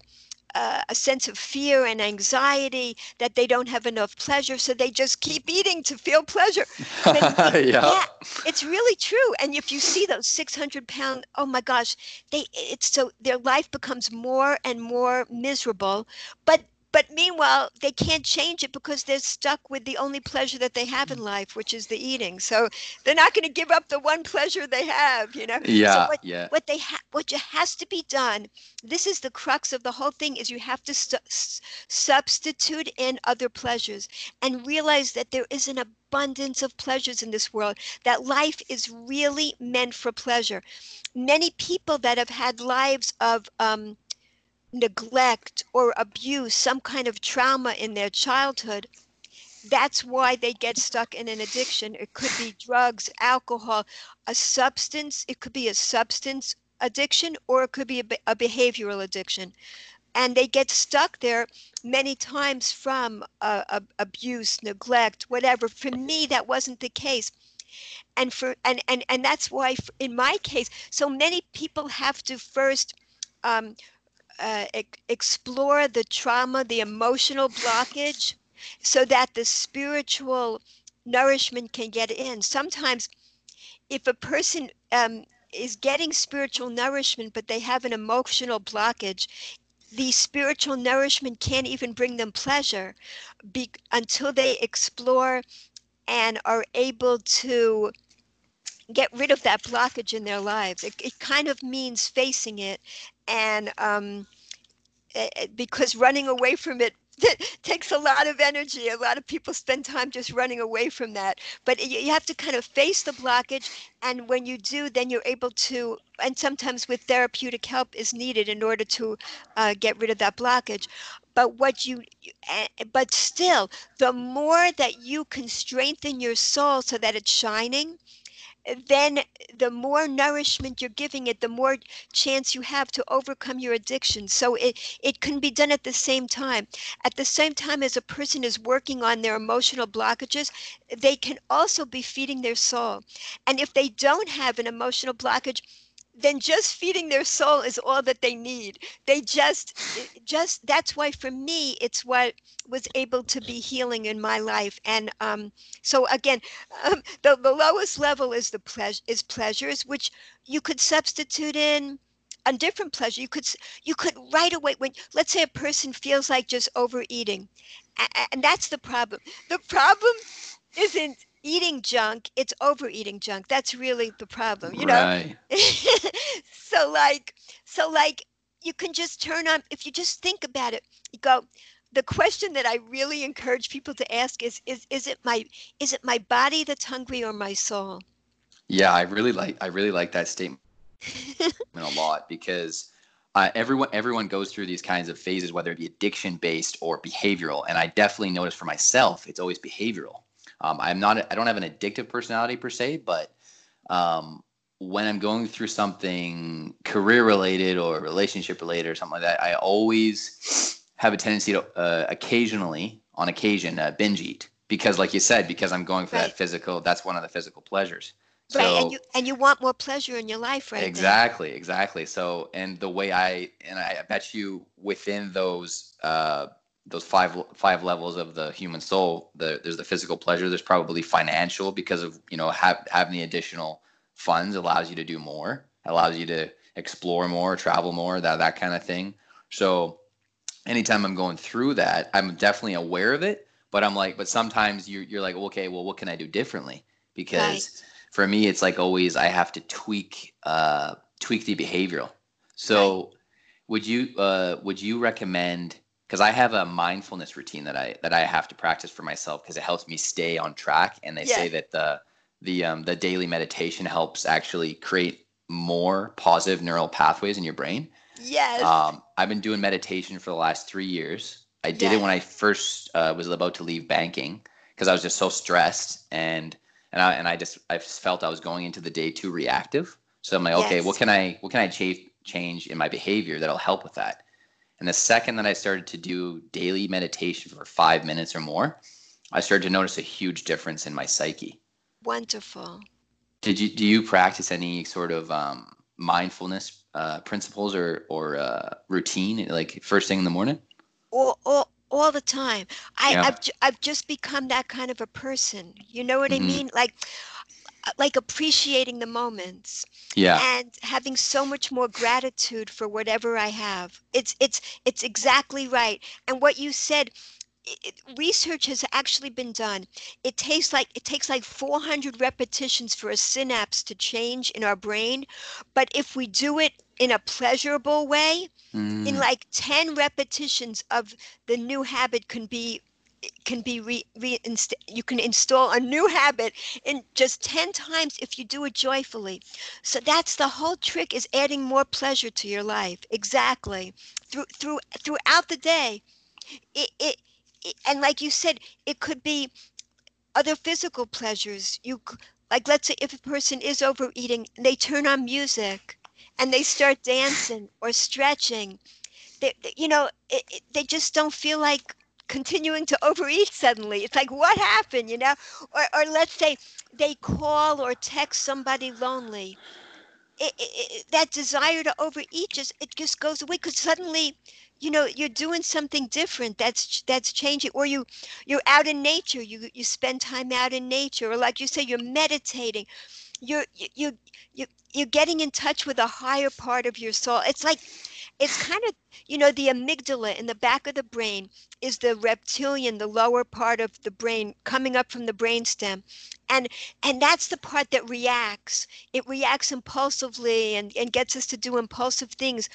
uh, 0.55 0.83
a 0.89 0.95
sense 0.95 1.29
of 1.29 1.39
fear 1.39 1.87
and 1.87 2.01
anxiety 2.01 2.97
that 3.19 3.35
they 3.37 3.47
don't 3.47 3.69
have 3.69 3.87
enough 3.87 4.17
pleasure, 4.17 4.59
so 4.59 4.75
they 4.75 4.91
just 4.91 5.21
keep 5.21 5.51
eating 5.51 5.83
to 5.85 5.97
feel 5.99 6.23
pleasure. 6.23 6.67
It- 7.15 7.29
yeah. 7.73 7.93
yeah, 7.93 8.07
it's 8.45 8.63
really 8.65 8.97
true. 8.97 9.35
And 9.41 9.55
if 9.55 9.71
you 9.73 9.81
see 9.81 10.07
those 10.07 10.27
600 10.27 10.89
pound, 10.89 11.27
oh 11.37 11.47
my 11.47 11.61
gosh, 11.61 11.97
they 12.31 12.47
it's 12.53 12.91
so 12.93 13.11
their 13.21 13.39
life 13.39 13.71
becomes 13.71 14.11
more 14.13 14.59
and 14.65 14.81
more 14.83 15.27
miserable. 15.31 16.07
But 16.45 16.65
but 16.97 17.15
meanwhile, 17.15 17.71
they 17.83 17.93
can't 17.93 18.25
change 18.25 18.65
it 18.65 18.73
because 18.73 19.05
they're 19.05 19.21
stuck 19.21 19.71
with 19.71 19.85
the 19.85 19.99
only 19.99 20.21
pleasure 20.21 20.59
that 20.59 20.75
they 20.75 20.87
have 20.87 21.11
in 21.11 21.19
life, 21.19 21.57
which 21.57 21.75
is 21.75 21.89
the 21.89 21.99
eating. 21.99 22.41
So 22.41 22.69
they're 23.05 23.15
not 23.15 23.35
going 23.35 23.45
to 23.47 23.53
give 23.53 23.71
up 23.71 23.89
the 23.89 24.01
one 24.01 24.25
pleasure 24.25 24.67
they 24.67 24.87
have, 24.87 25.35
you 25.37 25.47
know. 25.47 25.61
So 25.85 26.01
Yeah, 26.01 26.07
what 26.07 26.21
yeah. 26.23 26.49
what 26.49 26.67
they 26.67 26.79
ha- 26.79 27.07
what 27.13 27.31
has 27.31 27.77
to 27.77 27.87
be 27.87 28.05
done 28.09 28.47
this 28.83 29.07
is 29.07 29.21
the 29.21 29.31
crux 29.31 29.73
of 29.73 29.83
the 29.85 29.93
whole 29.93 30.11
thing 30.13 30.37
is 30.37 30.51
you 30.51 30.61
have 30.61 30.83
to 30.85 30.95
stu- 30.95 31.19
s- 31.27 31.61
substitute 31.89 32.91
in 32.97 33.19
other 33.25 33.49
pleasures 33.49 34.09
and 34.43 34.67
realize 34.67 35.13
that 35.13 35.31
there 35.33 35.47
is 35.51 35.69
an 35.69 35.79
abundance 35.79 36.63
of 36.63 36.77
pleasures 36.77 37.23
in 37.23 37.31
this 37.31 37.53
world 37.53 37.77
that 38.05 38.25
life 38.25 38.63
is 38.69 38.91
really 38.91 39.55
meant 39.61 39.95
for 39.95 40.13
pleasure 40.13 40.63
many 41.15 41.51
people 41.51 41.99
that 41.99 42.19
have 42.19 42.31
had 42.31 42.61
lives 42.61 43.13
of 43.21 43.49
um, 43.59 43.97
neglect 44.73 45.63
or 45.73 45.93
abuse 45.97 46.55
some 46.55 46.81
kind 46.81 47.09
of 47.09 47.21
trauma 47.21 47.73
in 47.73 47.95
their 47.95 48.11
childhood 48.11 48.87
that's 49.69 50.05
why 50.05 50.37
they 50.37 50.53
get 50.53 50.79
stuck 50.79 51.15
in 51.15 51.29
an 51.29 51.41
addiction. 51.41 51.95
It 51.97 52.13
could 52.13 52.37
be 52.37 52.53
drugs 52.53 53.11
alcohol 53.21 53.85
a 54.27 54.35
substance 54.35 55.25
it 55.29 55.41
could 55.41 55.53
be 55.53 55.69
a 55.69 55.75
substance 55.75 56.55
addiction 56.81 57.37
or 57.49 57.65
it 57.65 57.73
could 57.73 57.89
be 57.89 58.01
a, 58.01 58.05
a 58.29 58.37
behavioral 58.37 59.03
addiction. 59.03 59.53
And 60.15 60.35
they 60.37 60.47
get 60.47 60.71
stuck 60.71 61.19
there 61.21 61.47
many 61.83 62.15
times 62.15 62.73
from 62.73 63.25
uh, 63.41 63.65
ab- 63.69 63.93
abuse 63.99 64.63
neglect 64.63 65.25
whatever. 65.25 65.69
For 65.69 65.91
me 65.91 66.27
that 66.27 66.47
wasn't 66.47 66.81
the 66.81 66.89
case. 66.89 67.33
And 68.17 68.33
for 68.33 68.55
and 68.65 68.81
and, 68.89 69.05
and 69.09 69.25
that's 69.25 69.51
why 69.51 69.77
in 69.99 70.15
my 70.15 70.39
case 70.43 70.71
so 70.91 71.09
many 71.09 71.43
people 71.53 71.89
have 71.89 72.23
to 72.25 72.39
first 72.39 72.95
um, 73.43 73.77
uh, 74.39 74.67
ex- 74.75 74.99
explore 75.09 75.89
the 75.89 76.05
trauma 76.05 76.65
the 76.65 76.81
emotional 76.81 77.49
blockage 77.49 78.35
so 78.81 79.05
that 79.05 79.35
the 79.35 79.45
spiritual 79.45 80.61
nourishment 81.05 81.73
can 81.73 81.91
get 81.91 82.11
in. 82.11 82.43
Sometimes 82.43 83.09
if 83.89 84.07
a 84.07 84.15
person 84.15 84.71
um, 84.93 85.25
is 85.53 85.77
getting 85.77 86.13
spiritual 86.13 86.71
nourishment 86.71 87.33
but 87.35 87.49
they 87.49 87.61
have 87.61 87.85
an 87.85 87.93
emotional 87.93 88.61
blockage 88.61 89.27
the 89.93 90.11
spiritual 90.13 90.77
nourishment 90.77 91.41
can't 91.41 91.67
even 91.67 91.93
bring 91.93 92.17
them 92.17 92.33
pleasure 92.33 92.95
be- 93.53 93.71
until 93.93 94.33
they 94.33 94.59
explore 94.59 95.43
and 96.07 96.39
are 96.45 96.65
able 96.75 97.19
to 97.19 97.91
get 98.93 99.09
rid 99.13 99.31
of 99.31 99.43
that 99.43 99.63
blockage 99.63 100.13
in 100.13 100.25
their 100.25 100.41
lives. 100.41 100.83
It, 100.85 100.95
it 101.03 101.19
kind 101.19 101.49
of 101.49 101.63
means 101.63 102.09
facing 102.09 102.59
it 102.59 102.81
and 103.29 103.73
um, 103.79 104.27
because 105.55 105.97
running 105.97 106.29
away 106.29 106.57
from 106.57 106.81
it 106.81 106.95
takes 107.63 107.93
a 107.93 107.99
lot 107.99 108.27
of 108.27 108.41
energy. 108.41 108.89
A 108.89 108.97
lot 108.97 109.17
of 109.17 109.27
people 109.27 109.55
spend 109.55 109.85
time 109.85 110.11
just 110.11 110.33
running 110.33 110.61
away 110.61 110.91
from 110.91 111.15
that. 111.15 111.41
But 111.65 111.85
you, 111.85 112.11
have 112.13 112.27
to 112.27 112.35
kind 112.35 112.55
of 112.57 112.65
face 112.65 113.03
the 113.03 113.13
blockage. 113.13 113.71
And 114.03 114.29
when 114.29 114.45
you 114.45 114.59
do, 114.59 114.91
then 114.91 115.09
you're 115.09 115.23
able 115.25 115.51
to, 115.51 115.97
and 116.23 116.37
sometimes 116.37 116.89
with 116.89 117.03
therapeutic 117.03 117.65
help 117.65 117.95
is 117.95 118.13
needed 118.13 118.49
in 118.49 118.63
order 118.63 118.85
to 118.85 119.17
uh, 119.57 119.75
get 119.79 119.99
rid 119.99 120.11
of 120.11 120.19
that 120.19 120.37
blockage. 120.37 120.89
But 121.35 121.55
what 121.55 121.87
you, 121.87 122.03
but 122.93 123.13
still, 123.13 123.71
the 123.99 124.13
more 124.13 124.73
that 124.73 124.99
you 125.01 125.25
can 125.25 125.49
strengthen 125.49 126.21
your 126.21 126.35
soul 126.35 126.83
so 126.83 126.99
that 126.99 127.15
it's 127.15 127.31
shining, 127.31 127.99
then 128.87 129.21
the 129.57 129.71
more 129.71 130.07
nourishment 130.09 130.81
you're 130.81 130.91
giving 130.91 131.27
it, 131.27 131.41
the 131.41 131.49
more 131.49 131.77
chance 132.13 132.55
you 132.55 132.61
have 132.63 132.91
to 132.93 133.05
overcome 133.09 133.59
your 133.59 133.73
addiction. 133.73 134.29
So 134.29 134.55
it, 134.55 134.79
it 135.03 135.21
can 135.21 135.39
be 135.41 135.51
done 135.51 135.71
at 135.73 135.85
the 135.85 135.93
same 135.93 136.27
time. 136.27 136.67
At 137.05 137.15
the 137.17 137.25
same 137.25 137.55
time 137.55 137.83
as 137.83 137.97
a 137.97 138.03
person 138.03 138.45
is 138.45 138.59
working 138.59 139.03
on 139.03 139.23
their 139.23 139.37
emotional 139.37 139.87
blockages, 139.87 140.51
they 140.97 141.17
can 141.17 141.39
also 141.49 141.85
be 141.85 142.03
feeding 142.03 142.43
their 142.43 142.55
soul. 142.55 143.03
And 143.47 143.61
if 143.61 143.73
they 143.73 143.89
don't 143.89 144.29
have 144.29 144.59
an 144.59 144.67
emotional 144.67 145.15
blockage, 145.15 145.61
then 146.17 146.41
just 146.41 146.75
feeding 146.75 147.09
their 147.09 147.25
soul 147.25 147.61
is 147.61 147.79
all 147.79 148.03
that 148.03 148.23
they 148.23 148.35
need. 148.35 148.79
They 149.07 149.21
just, 149.21 149.75
just 150.25 150.67
that's 150.67 150.97
why 150.97 151.11
for 151.13 151.31
me, 151.31 151.73
it's 151.81 152.05
what 152.05 152.35
was 152.67 152.89
able 152.95 153.23
to 153.25 153.41
be 153.41 153.61
healing 153.61 154.07
in 154.07 154.21
my 154.21 154.39
life. 154.39 154.79
And 154.85 155.11
um, 155.21 155.53
so 155.83 156.07
again, 156.09 156.41
um, 156.85 157.03
the, 157.23 157.37
the 157.41 157.53
lowest 157.53 157.99
level 157.99 158.33
is 158.33 158.51
the 158.51 158.59
pleasure 158.59 159.03
is 159.07 159.23
pleasures, 159.23 159.83
which 159.87 160.11
you 160.45 160.61
could 160.61 160.81
substitute 160.81 161.57
in 161.57 161.99
a 162.47 162.53
different 162.53 162.93
pleasure. 162.93 163.21
You 163.21 163.29
could 163.29 163.47
you 163.85 163.95
could 163.95 164.15
right 164.33 164.53
away 164.53 164.75
when 164.79 164.93
let's 165.15 165.33
say 165.33 165.43
a 165.43 165.49
person 165.49 165.93
feels 165.93 166.31
like 166.31 166.47
just 166.49 166.69
overeating, 166.77 167.49
and 168.33 168.43
that's 168.43 168.69
the 168.69 168.79
problem. 168.79 169.21
The 169.49 169.59
problem 169.59 170.13
isn't 170.77 171.19
eating 171.47 171.81
junk; 171.83 172.31
it's 172.37 172.53
overeating 172.61 173.21
junk. 173.21 173.49
That's 173.49 173.75
really 173.75 174.11
the 174.19 174.27
problem. 174.27 174.75
You 174.75 174.87
know. 174.87 174.95
Right. 174.95 175.37
so 176.53 176.91
like 176.91 177.35
so 177.65 177.89
like 177.89 178.27
you 178.63 178.73
can 178.73 178.93
just 178.93 179.23
turn 179.23 179.47
on 179.47 179.63
if 179.71 179.87
you 179.87 179.93
just 179.93 180.21
think 180.21 180.43
about 180.43 180.75
it 180.75 180.83
you 181.13 181.21
go 181.21 181.43
the 181.93 182.03
question 182.03 182.53
that 182.53 182.67
i 182.67 182.79
really 182.91 183.23
encourage 183.23 183.71
people 183.71 183.95
to 183.95 184.15
ask 184.15 184.43
is 184.43 184.61
is 184.67 184.87
is 184.91 185.07
it 185.07 185.19
my 185.25 185.45
is 185.79 185.93
it 185.93 186.01
my 186.03 186.19
body 186.29 186.65
that's 186.65 186.85
hungry 186.85 187.23
or 187.23 187.33
my 187.33 187.55
soul 187.55 188.01
Yeah, 188.69 188.93
I 188.93 189.03
really 189.03 189.33
like 189.33 189.57
I 189.61 189.67
really 189.67 189.93
like 189.93 190.13
that 190.13 190.29
statement 190.29 190.61
a 191.75 191.89
lot 191.97 192.29
because 192.29 192.91
uh, 193.35 193.51
everyone 193.55 193.89
everyone 193.93 194.29
goes 194.29 194.53
through 194.53 194.67
these 194.67 194.83
kinds 194.83 195.09
of 195.09 195.19
phases, 195.19 195.53
whether 195.53 195.71
it 195.71 195.79
be 195.79 195.87
addiction 195.87 196.37
based 196.37 196.77
or 196.81 197.01
behavioral. 197.01 197.65
And 197.69 197.79
I 197.79 197.87
definitely 197.89 198.31
notice 198.31 198.55
for 198.55 198.65
myself, 198.65 199.27
it's 199.29 199.39
always 199.39 199.59
behavioral. 199.59 200.26
Um, 200.61 200.79
I'm 200.81 201.01
not 201.01 201.31
I 201.31 201.35
don't 201.35 201.47
have 201.47 201.57
an 201.57 201.65
addictive 201.65 202.09
personality 202.09 202.57
per 202.57 202.71
se, 202.71 202.99
but 202.99 203.33
um, 203.91 204.43
when 204.79 205.07
I'm 205.07 205.19
going 205.19 205.47
through 205.47 205.69
something 205.69 206.75
career 206.85 207.25
related 207.25 207.79
or 207.79 208.01
relationship 208.01 208.61
related 208.61 208.89
or 208.91 208.95
something 208.95 209.15
like 209.15 209.23
that, 209.23 209.43
I 209.43 209.55
always 209.55 210.81
have 210.97 211.13
a 211.13 211.17
tendency 211.17 211.53
to 211.53 211.65
uh, 211.77 212.07
occasionally, 212.09 213.01
on 213.15 213.29
occasion, 213.29 213.79
uh, 213.79 213.93
binge 213.99 214.21
eat 214.21 214.49
because, 214.69 214.99
like 214.99 215.15
you 215.15 215.21
said, 215.21 215.47
because 215.49 215.73
I'm 215.73 215.85
going 215.85 216.07
for 216.07 216.17
Right. 216.17 216.23
that 216.29 216.37
physical. 216.37 216.81
That's 216.81 217.05
one 217.05 217.17
of 217.17 217.23
the 217.23 217.29
physical 217.29 217.63
pleasures. 217.63 218.15
right 218.55 218.71
and 218.81 218.93
you 218.93 218.99
and 219.15 219.27
you 219.27 219.35
want 219.35 219.61
more 219.61 219.75
pleasure 219.75 220.17
in 220.17 220.29
your 220.29 220.39
life 220.39 220.71
right 220.73 220.85
exactly 220.85 221.51
exactly 221.51 222.07
so 222.07 222.49
and 222.55 222.79
the 222.79 222.89
way 222.89 223.13
i 223.13 223.51
and 223.69 223.79
i 223.79 224.01
bet 224.09 224.33
you 224.35 224.65
within 224.81 225.33
those 225.33 225.95
uh 226.03 226.47
those 226.87 227.05
five 227.05 227.37
five 227.55 227.83
levels 227.83 228.17
of 228.17 228.35
the 228.35 228.53
human 228.53 228.81
soul 228.81 229.31
the, 229.35 229.61
there's 229.63 229.77
the 229.77 229.85
physical 229.85 230.17
pleasure 230.17 230.49
there's 230.49 230.63
probably 230.63 231.03
financial 231.03 231.73
because 231.73 232.03
of 232.03 232.19
you 232.31 232.37
know 232.37 232.51
have, 232.51 232.87
having 232.91 233.13
the 233.13 233.23
additional 233.23 233.83
funds 234.15 234.57
allows 234.57 234.89
you 234.89 234.97
to 234.97 235.05
do 235.05 235.19
more 235.19 235.67
allows 235.85 236.17
you 236.17 236.27
to 236.27 236.51
explore 236.77 237.29
more 237.29 237.57
travel 237.57 237.93
more 237.93 238.21
that 238.21 238.39
that 238.39 238.57
kind 238.57 238.75
of 238.75 238.85
thing. 238.85 239.15
So 239.51 240.01
anytime 240.67 241.05
i'm 241.05 241.15
going 241.15 241.37
through 241.37 241.75
that 241.75 242.11
i'm 242.13 242.35
definitely 242.35 242.75
aware 242.75 243.13
of 243.13 243.23
it 243.23 243.47
but 243.71 243.85
i'm 243.85 243.95
like 243.95 244.17
but 244.17 244.29
sometimes 244.29 244.89
you're, 244.89 245.03
you're 245.03 245.21
like 245.21 245.37
okay 245.37 245.69
well 245.69 245.85
what 245.85 245.97
can 245.97 246.09
i 246.09 246.17
do 246.17 246.27
differently? 246.27 246.85
Because 247.15 247.83
for 248.11 248.27
me 248.27 248.47
it's 248.47 248.63
like 248.63 248.79
always 248.79 249.17
i 249.17 249.27
have 249.27 249.53
to 249.53 249.61
tweak 249.63 250.35
uh 250.43 250.97
tweak 251.21 251.45
the 251.47 251.57
behavioral. 251.57 252.11
So 252.57 253.13
would 253.69 253.87
you 253.87 254.17
uh 254.19 254.57
would 254.63 254.81
you 254.81 254.99
recommend 254.99 255.77
because 256.07 256.21
i 256.21 256.31
have 256.31 256.55
a 256.55 256.65
mindfulness 256.65 257.37
routine 257.37 257.65
that 257.65 257.77
i 257.77 257.95
that 258.03 258.13
i 258.13 258.21
have 258.21 258.49
to 258.49 258.55
practice 258.55 258.91
for 258.91 259.03
myself 259.03 259.43
because 259.43 259.57
it 259.57 259.63
helps 259.63 259.89
me 259.89 259.97
stay 259.97 260.39
on 260.39 260.55
track 260.55 260.99
and 261.03 261.17
they 261.17 261.25
Yeah. 261.25 261.37
say 261.37 261.49
that 261.49 261.71
the 261.71 262.01
the 262.43 262.65
um 262.65 262.83
the 262.83 262.97
daily 262.97 263.27
meditation 263.27 263.87
helps 263.87 264.27
actually 264.27 264.75
create 264.75 265.27
more 265.49 266.11
positive 266.17 266.63
neural 266.63 266.89
pathways 266.89 267.39
in 267.39 267.45
your 267.45 267.55
brain 267.55 267.89
yes 268.21 268.63
um, 268.63 269.03
I've 269.17 269.29
been 269.29 269.41
doing 269.41 269.61
meditation 269.61 270.19
for 270.19 270.31
the 270.31 270.37
last 270.37 270.69
three 270.69 270.87
years. 270.87 271.47
I 271.65 271.73
did 271.73 271.93
it 271.93 272.01
when 272.01 272.11
I 272.11 272.21
first 272.21 272.91
uh, 272.95 273.13
was 273.17 273.29
about 273.29 273.55
to 273.57 273.65
leave 273.65 273.89
banking 273.89 274.43
because 274.75 274.89
I 274.89 274.93
was 274.93 275.03
just 275.03 275.17
so 275.17 275.29
stressed 275.29 276.07
and 276.13 276.57
and 276.93 277.03
I 277.03 277.15
and 277.15 277.29
I 277.29 277.37
just 277.37 277.59
I 277.71 277.79
just 277.79 278.01
felt 278.01 278.23
I 278.25 278.29
was 278.29 278.41
going 278.41 278.65
into 278.65 278.81
the 278.81 278.91
day 278.91 279.11
too 279.11 279.31
reactive. 279.33 279.97
So 280.23 280.37
I'm 280.37 280.45
like, 280.45 280.55
okay, 280.55 280.77
Yes. 280.77 280.87
what 280.87 280.97
can 280.97 281.09
I 281.09 281.39
what 281.41 281.53
can 281.53 281.61
I 281.61 281.69
change 281.69 282.01
change 282.25 282.67
in 282.69 282.79
my 282.79 282.89
behavior 282.89 283.41
that'll 283.41 283.59
help 283.59 283.85
with 283.85 283.95
that? 283.95 284.23
And 284.79 284.89
the 284.89 284.93
second 284.93 285.37
that 285.37 285.47
I 285.47 285.55
started 285.55 285.87
to 285.89 285.97
do 285.97 286.43
daily 286.53 286.87
meditation 286.89 287.51
for 287.57 287.65
five 287.65 288.05
minutes 288.05 288.37
or 288.37 288.41
more, 288.41 288.81
I 289.33 289.41
started 289.41 289.65
to 289.65 289.71
notice 289.71 289.99
a 289.99 290.03
huge 290.03 290.45
difference 290.45 290.87
in 290.87 290.95
my 290.95 291.07
psyche. 291.07 291.61
Wonderful. 292.05 292.81
Did 293.43 293.59
you 293.59 293.69
do 293.69 293.85
you 293.85 294.03
practice 294.03 294.51
any 294.53 294.85
sort 294.85 295.13
of 295.13 295.31
um, 295.31 295.73
mindfulness 295.97 296.85
uh, 296.95 297.21
principles 297.21 297.75
or 297.75 298.05
or 298.09 298.37
uh, 298.37 298.75
routine 298.89 299.47
like 299.49 299.83
first 299.83 300.09
thing 300.09 300.19
in 300.19 300.25
the 300.25 300.31
morning? 300.31 300.61
All, 301.11 301.39
all, 301.47 301.71
all 301.91 302.13
the 302.13 302.21
time. 302.21 302.67
I, 302.99 303.13
Yeah. 303.13 303.23
I've, 303.23 303.39
I've 303.63 303.81
just 303.81 304.07
become 304.09 304.49
that 304.49 304.69
kind 304.69 304.91
of 304.91 305.01
a 305.01 305.07
person. 305.07 305.75
You 305.89 306.05
know 306.05 306.19
what 306.19 306.33
I 306.33 306.39
Mhm. 306.39 306.47
mean? 306.47 306.71
Like, 306.75 306.95
like 307.99 308.17
appreciating 308.17 308.99
the 308.99 309.07
moments. 309.07 309.87
Yeah. 310.15 310.43
and 310.57 310.71
having 310.83 311.17
so 311.17 311.45
much 311.47 311.71
more 311.71 311.89
gratitude 311.89 312.71
for 312.71 312.87
whatever 312.89 313.37
I 313.37 313.49
have. 313.49 314.03
It's 314.13 314.35
it's 314.41 314.61
it's 314.85 315.03
exactly 315.03 315.67
right. 315.69 316.03
And 316.27 316.41
what 316.41 316.59
you 316.59 316.73
said, 316.73 317.11
it, 317.65 318.01
research 318.19 318.67
has 318.67 318.85
actually 318.93 319.31
been 319.31 319.53
done. 319.53 319.87
It 320.23 320.37
takes 320.37 320.73
like 320.73 320.89
it 320.95 321.05
takes 321.05 321.29
like 321.29 321.45
400 321.45 322.21
repetitions 322.21 322.95
for 322.95 323.11
a 323.11 323.17
synapse 323.17 323.83
to 323.85 323.95
change 323.95 324.51
in 324.51 324.65
our 324.65 324.77
brain, 324.77 325.25
but 325.75 325.89
if 325.95 326.17
we 326.17 326.27
do 326.27 326.59
it 326.59 326.73
in 326.99 327.11
a 327.11 327.19
pleasurable 327.19 328.07
way, 328.07 328.49
in 329.05 329.17
Mm, 329.17 329.19
like 329.19 329.47
10 329.53 329.95
repetitions 329.95 330.85
of 330.91 331.15
the 331.47 331.57
new 331.57 331.83
habit 331.83 332.29
can 332.29 332.47
be 332.47 332.81
can 333.45 333.61
be 333.63 333.81
re, 333.81 334.05
reinst- 334.19 334.73
you 334.89 335.03
can 335.03 335.19
install 335.19 335.71
a 335.73 335.81
new 335.81 336.07
habit 336.09 336.53
in 336.85 337.05
just 337.15 337.43
10 337.43 337.73
times 337.73 338.19
if 338.21 338.39
you 338.39 338.45
do 338.45 338.65
it 338.65 338.75
joyfully. 338.75 339.43
So 339.83 340.01
that's 340.01 340.37
the 340.37 340.49
whole 340.49 340.77
trick 340.77 341.15
is 341.15 341.29
adding 341.33 341.63
more 341.63 341.85
pleasure 341.85 342.31
to 342.31 342.49
your 342.49 342.63
life. 342.63 343.01
Exactly. 343.11 343.95
Through 344.31 344.47
through 344.53 344.81
throughout 345.03 345.49
the 345.49 345.57
day. 345.57 346.03
It, 346.75 346.91
it, 346.99 347.17
it 347.65 347.75
and 347.87 348.01
like 348.01 348.21
you 348.21 348.31
said 348.31 348.61
it 348.87 349.01
could 349.01 349.23
be 349.23 349.51
other 350.35 350.55
physical 350.57 351.07
pleasures. 351.07 351.81
You 351.83 352.01
like 352.51 352.69
let's 352.69 352.89
say 352.89 352.95
if 353.01 353.13
a 353.13 353.19
person 353.19 353.61
is 353.61 353.83
overeating 353.83 354.47
they 354.59 354.75
turn 354.77 355.07
on 355.07 355.25
music 355.25 355.99
and 356.39 356.53
they 356.53 356.63
start 356.63 357.03
dancing 357.03 357.69
or 357.81 357.93
stretching. 357.93 358.79
They, 359.41 359.55
they- 359.63 359.75
you 359.77 359.89
know 359.89 360.11
it, 360.29 360.45
it, 360.51 360.63
they 360.73 360.85
just 360.85 361.15
don't 361.15 361.33
feel 361.35 361.59
like 361.59 361.95
continuing 362.29 362.87
to 362.87 362.99
overeat 363.05 363.49
suddenly. 363.53 364.05
It's 364.05 364.17
like 364.17 364.31
what 364.31 364.59
happened 364.59 365.11
you 365.11 365.19
know? 365.19 365.35
Or, 365.73 365.83
or 365.95 366.05
let's 366.11 366.33
say 366.33 366.57
they 366.93 367.15
call 367.15 367.81
or 367.81 367.95
text 367.95 368.43
somebody 368.43 368.93
lonely. 368.93 369.59
It, 370.39 370.53
it, 370.59 370.93
it, 370.93 371.11
that 371.13 371.31
desire 371.31 371.83
to 371.85 371.95
overeat 371.99 372.51
just 372.53 372.73
it 372.81 372.95
just 372.97 373.21
goes 373.21 373.43
away 373.43 373.57
because 373.57 373.77
suddenly 373.79 374.37
you 374.79 374.91
know 374.91 375.07
you're 375.07 375.29
doing 375.29 375.63
something 375.63 376.07
different 376.09 376.59
that's 376.59 377.03
that's 377.03 377.33
changing. 377.33 377.71
Or 377.75 377.87
you 377.87 378.05
you're 378.47 378.61
out 378.67 378.87
in 378.87 379.03
nature. 379.03 379.43
You 379.43 379.69
you 379.75 379.85
spend 379.85 380.21
time 380.23 380.53
out 380.53 380.73
in 380.73 380.89
nature. 380.89 381.31
Or 381.31 381.37
like 381.37 381.61
you 381.61 381.67
say 381.67 381.83
you're 381.83 382.03
meditating. 382.03 382.87
You're 383.41 383.65
you 383.75 383.89
you 383.95 384.13
you 384.55 384.67
you're 384.93 385.07
getting 385.07 385.41
in 385.41 385.51
touch 385.51 385.87
with 385.87 385.99
a 385.99 386.07
higher 386.07 386.51
part 386.51 386.87
of 386.87 386.99
your 386.99 387.13
soul. 387.13 387.41
It's 387.47 387.65
like 387.65 387.81
it's 388.39 388.63
kind 388.63 388.83
of 388.87 388.95
you 389.27 389.39
know 389.39 389.51
the 389.51 389.69
amygdala 389.69 390.37
in 390.37 390.47
the 390.47 390.55
back 390.55 390.87
of 390.87 390.95
the 390.95 391.03
brain 391.03 391.49
is 391.81 391.99
the 391.99 392.15
reptilian 392.15 392.99
the 392.99 393.07
lower 393.07 393.45
part 393.45 393.81
of 393.81 394.03
the 394.03 394.11
brain 394.11 394.55
coming 394.65 394.95
up 394.95 395.11
from 395.11 395.27
the 395.27 395.33
brainstem. 395.33 396.03
And 396.49 396.69
and 397.03 397.21
that's 397.23 397.49
the 397.49 397.57
part 397.57 397.91
that 397.93 398.09
reacts. 398.09 398.87
It 399.13 399.27
reacts 399.27 399.73
impulsively 399.73 400.75
and, 400.77 400.95
and 400.97 401.13
gets 401.13 401.35
us 401.35 401.47
to 401.47 401.57
do 401.57 401.79
impulsive 401.79 402.33
things. 402.33 402.69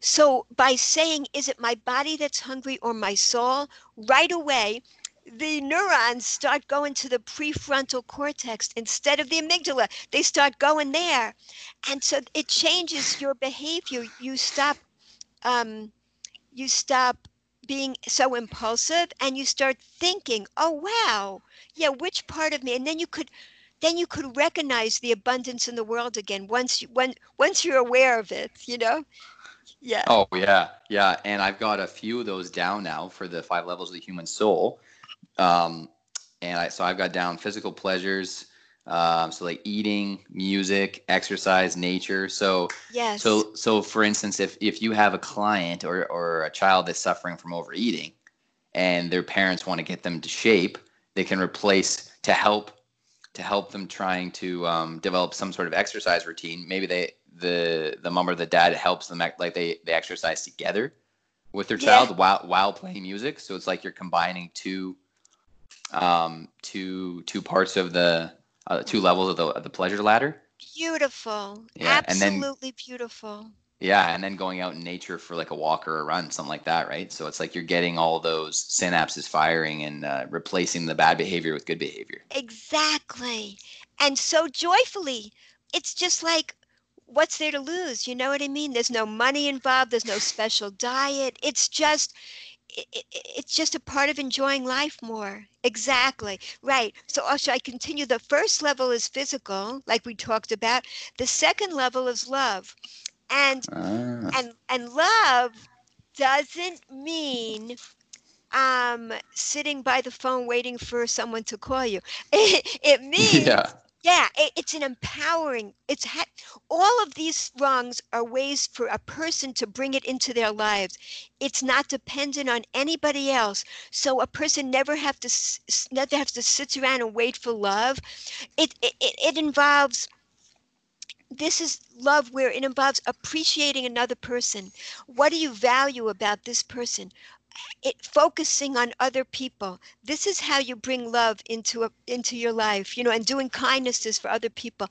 So 0.00 0.46
by 0.54 0.76
saying 0.76 1.28
is 1.32 1.48
it 1.48 1.58
my 1.58 1.74
body 1.74 2.16
that's 2.16 2.40
hungry 2.40 2.78
or 2.82 2.92
my 2.92 3.14
soul? 3.14 3.68
Right 3.96 4.30
away 4.30 4.82
the 5.30 5.60
neurons 5.60 6.26
start 6.26 6.66
going 6.68 6.94
to 6.94 7.08
the 7.08 7.18
prefrontal 7.18 8.06
cortex 8.06 8.70
instead 8.76 9.20
of 9.20 9.28
the 9.30 9.40
amygdala. 9.40 9.90
They 10.10 10.22
start 10.22 10.58
going 10.58 10.92
there. 10.92 11.34
And 11.88 12.02
so 12.02 12.20
it 12.34 12.48
changes 12.48 13.20
your 13.20 13.34
behavior. 13.34 14.04
You 14.18 14.36
stop 14.36 14.78
um, 15.44 15.92
you 16.52 16.68
stop 16.68 17.28
being 17.66 17.96
so 18.06 18.34
impulsive 18.34 19.08
and 19.20 19.36
you 19.36 19.44
start 19.44 19.76
thinking 19.78 20.46
oh 20.56 20.70
wow 20.70 21.42
yeah 21.74 21.88
which 21.88 22.26
part 22.26 22.54
of 22.54 22.62
me? 22.62 22.74
And 22.74 22.86
then 22.86 22.98
you 22.98 23.06
could 23.06 23.30
then 23.80 23.96
you 23.96 24.06
could 24.06 24.36
recognize 24.36 24.98
the 24.98 25.12
abundance 25.12 25.68
in 25.68 25.74
the 25.74 25.84
world 25.84 26.16
again 26.16 26.46
once 26.46 26.82
you 26.82 26.88
when 26.92 27.14
once 27.38 27.64
you're 27.64 27.76
aware 27.76 28.18
of 28.18 28.32
it 28.32 28.50
you 28.66 28.78
know? 28.78 29.04
Yeah. 29.80 30.04
Oh 30.08 30.26
yeah, 30.34 30.68
yeah, 30.88 31.20
and 31.24 31.42
I've 31.42 31.58
got 31.58 31.78
a 31.78 31.86
few 31.86 32.20
of 32.20 32.26
those 32.26 32.50
down 32.50 32.82
now 32.82 33.08
for 33.08 33.28
the 33.28 33.42
five 33.42 33.66
levels 33.66 33.90
of 33.90 33.94
the 33.94 34.00
human 34.00 34.26
soul. 34.26 34.80
Um, 35.36 35.88
and 36.42 36.58
I 36.58 36.68
so 36.68 36.84
I've 36.84 36.98
got 36.98 37.12
down 37.12 37.38
physical 37.38 37.72
pleasures, 37.72 38.46
um, 38.88 39.30
so 39.30 39.44
like 39.44 39.60
eating, 39.64 40.24
music, 40.30 41.04
exercise, 41.08 41.76
nature. 41.76 42.28
So 42.28 42.68
yes 42.90 43.22
so 43.22 43.54
so 43.54 43.82
for 43.82 44.02
instance, 44.02 44.40
if 44.40 44.56
if 44.60 44.82
you 44.82 44.92
have 44.92 45.14
a 45.14 45.18
client 45.18 45.84
or 45.84 46.06
or 46.10 46.44
a 46.44 46.50
child 46.50 46.86
that's 46.86 46.98
suffering 46.98 47.36
from 47.36 47.52
overeating, 47.52 48.12
and 48.74 49.10
their 49.10 49.22
parents 49.22 49.66
want 49.66 49.78
to 49.78 49.84
get 49.84 50.02
them 50.02 50.20
to 50.20 50.28
shape, 50.28 50.78
they 51.14 51.24
can 51.24 51.40
replace 51.40 52.10
to 52.22 52.32
help 52.32 52.72
to 53.34 53.42
help 53.42 53.70
them 53.70 53.86
trying 53.86 54.30
to 54.32 54.66
um, 54.66 54.98
develop 55.00 55.34
some 55.34 55.52
sort 55.52 55.68
of 55.68 55.74
exercise 55.74 56.26
routine. 56.26 56.66
Maybe 56.66 56.86
they 56.86 57.12
the 57.36 57.96
the 58.02 58.10
mom 58.10 58.28
or 58.28 58.34
the 58.34 58.46
dad 58.46 58.72
helps 58.74 59.06
them 59.08 59.20
act 59.20 59.38
like 59.40 59.54
they 59.54 59.78
they 59.84 59.92
exercise 59.92 60.42
together 60.44 60.94
with 61.52 61.68
their 61.68 61.78
Yeah. 61.78 61.86
child 61.86 62.16
while 62.16 62.42
while 62.44 62.72
playing 62.72 63.02
music. 63.02 63.38
So 63.40 63.54
it's 63.54 63.66
like 63.66 63.84
you're 63.84 63.92
combining 63.92 64.50
two 64.54 64.96
um 65.92 66.48
two 66.62 67.22
two 67.22 67.42
parts 67.42 67.76
of 67.76 67.92
the 67.92 68.32
uh, 68.68 68.82
two 68.82 69.00
levels 69.00 69.30
of 69.30 69.36
the 69.36 69.46
of 69.46 69.62
the 69.64 69.70
pleasure 69.70 70.02
ladder. 70.02 70.40
beautiful 70.76 71.64
Yeah, 71.74 72.02
and 72.06 72.20
then- 72.20 72.34
absolutely 72.34 72.72
beautiful 72.72 73.50
Yeah, 73.80 74.12
and 74.14 74.22
then 74.22 74.36
going 74.36 74.60
out 74.60 74.74
in 74.74 74.80
nature 74.80 75.18
for 75.18 75.36
like 75.36 75.50
a 75.50 75.54
walk 75.54 75.86
or 75.86 75.98
a 76.00 76.04
run, 76.04 76.30
something 76.30 76.48
like 76.48 76.64
that, 76.64 76.88
right? 76.88 77.12
So 77.12 77.26
it's 77.28 77.38
like 77.40 77.54
you're 77.54 77.64
getting 77.64 77.96
all 77.98 78.18
those 78.20 78.64
synapses 78.64 79.28
firing 79.28 79.84
and 79.84 80.04
uh, 80.04 80.26
replacing 80.30 80.86
the 80.86 80.94
bad 80.96 81.16
behavior 81.18 81.54
with 81.54 81.66
good 81.66 81.78
behavior. 81.78 82.22
Exactly. 82.34 83.58
And 84.00 84.18
so 84.18 84.48
joyfully. 84.48 85.32
It's 85.72 85.94
just 85.94 86.22
like, 86.22 86.54
what's 87.06 87.38
there 87.38 87.52
to 87.52 87.60
lose? 87.60 88.06
You 88.08 88.14
know 88.16 88.30
what 88.30 88.42
I 88.42 88.48
mean? 88.48 88.72
There's 88.72 88.90
no 88.90 89.06
money 89.06 89.48
involved, 89.48 89.90
there's 89.90 90.04
no 90.04 90.18
special 90.18 90.70
diet. 90.70 91.38
It's 91.42 91.68
just, 91.68 92.14
i 92.76 92.84
i 92.94 93.02
it's 93.38 93.54
just 93.54 93.74
a 93.74 93.80
part 93.80 94.08
of 94.10 94.18
enjoying 94.18 94.64
life 94.64 94.98
more. 95.02 95.46
Exactly. 95.62 96.38
Right. 96.62 96.94
So, 97.06 97.22
also, 97.22 97.52
I 97.52 97.58
continue. 97.58 98.06
The 98.06 98.18
first 98.18 98.62
level 98.62 98.90
is 98.90 99.08
physical, 99.08 99.82
like 99.86 100.04
we 100.04 100.14
talked 100.14 100.52
about. 100.52 100.84
The 101.18 101.26
second 101.26 101.72
level 101.74 102.06
is 102.08 102.28
love. 102.28 102.74
And 103.30 103.68
Ah. 103.72 104.32
and 104.36 104.54
and 104.68 104.88
love 104.90 105.68
doesn't 106.16 106.80
mean 106.90 107.76
um 108.52 109.12
sitting 109.34 109.82
by 109.82 110.00
the 110.00 110.10
phone 110.10 110.46
waiting 110.46 110.78
for 110.78 111.06
someone 111.06 111.44
to 111.44 111.56
call 111.58 111.84
you 111.86 112.00
It, 112.32 112.78
it, 112.82 113.00
means 113.02 113.62
yeah. 113.62 113.87
Yeah 114.02 114.28
it, 114.36 114.52
it's 114.56 114.74
an 114.74 114.82
empowering 114.82 115.74
it's 115.88 116.04
ha- 116.06 116.24
all 116.70 117.02
of 117.02 117.14
these 117.14 117.50
rungs 117.58 118.00
are 118.12 118.24
ways 118.24 118.66
for 118.66 118.86
a 118.86 118.98
person 118.98 119.52
to 119.54 119.66
bring 119.66 119.94
it 119.94 120.04
into 120.04 120.32
their 120.34 120.52
lives. 120.52 120.98
It's 121.40 121.62
not 121.62 121.88
dependent 121.88 122.48
on 122.48 122.64
anybody 122.74 123.30
else. 123.30 123.64
So 123.90 124.20
a 124.20 124.26
person 124.26 124.70
never 124.70 124.96
have 124.96 125.18
to 125.20 125.30
never 125.92 126.16
have 126.16 126.30
to 126.32 126.42
sit 126.42 126.76
around 126.76 127.00
and 127.02 127.14
wait 127.14 127.36
for 127.36 127.52
love. 127.52 127.98
It, 128.56 128.74
it, 128.82 128.94
it 129.00 129.36
involves 129.38 130.08
this 131.30 131.60
is 131.60 131.80
love 131.96 132.30
where 132.32 132.50
it 132.50 132.64
involves 132.64 133.00
appreciating 133.06 133.84
another 133.86 134.14
person. 134.14 134.72
What 135.06 135.30
do 135.30 135.36
you 135.38 135.52
value 135.52 136.08
about 136.08 136.44
this 136.44 136.62
person 136.62 137.12
it 137.82 138.04
focusing 138.04 138.76
on 138.76 138.92
other 139.00 139.24
people. 139.24 139.80
This 140.04 140.26
is 140.26 140.40
how 140.40 140.58
you 140.58 140.76
bring 140.76 141.10
love 141.10 141.40
into 141.48 141.84
a, 141.84 141.90
into 142.06 142.36
your 142.36 142.52
life 142.52 142.96
you 142.96 143.04
know 143.04 143.10
and 143.10 143.24
doing 143.24 143.48
kindnesses 143.50 144.18
for 144.18 144.30
other 144.30 144.50
people. 144.50 144.88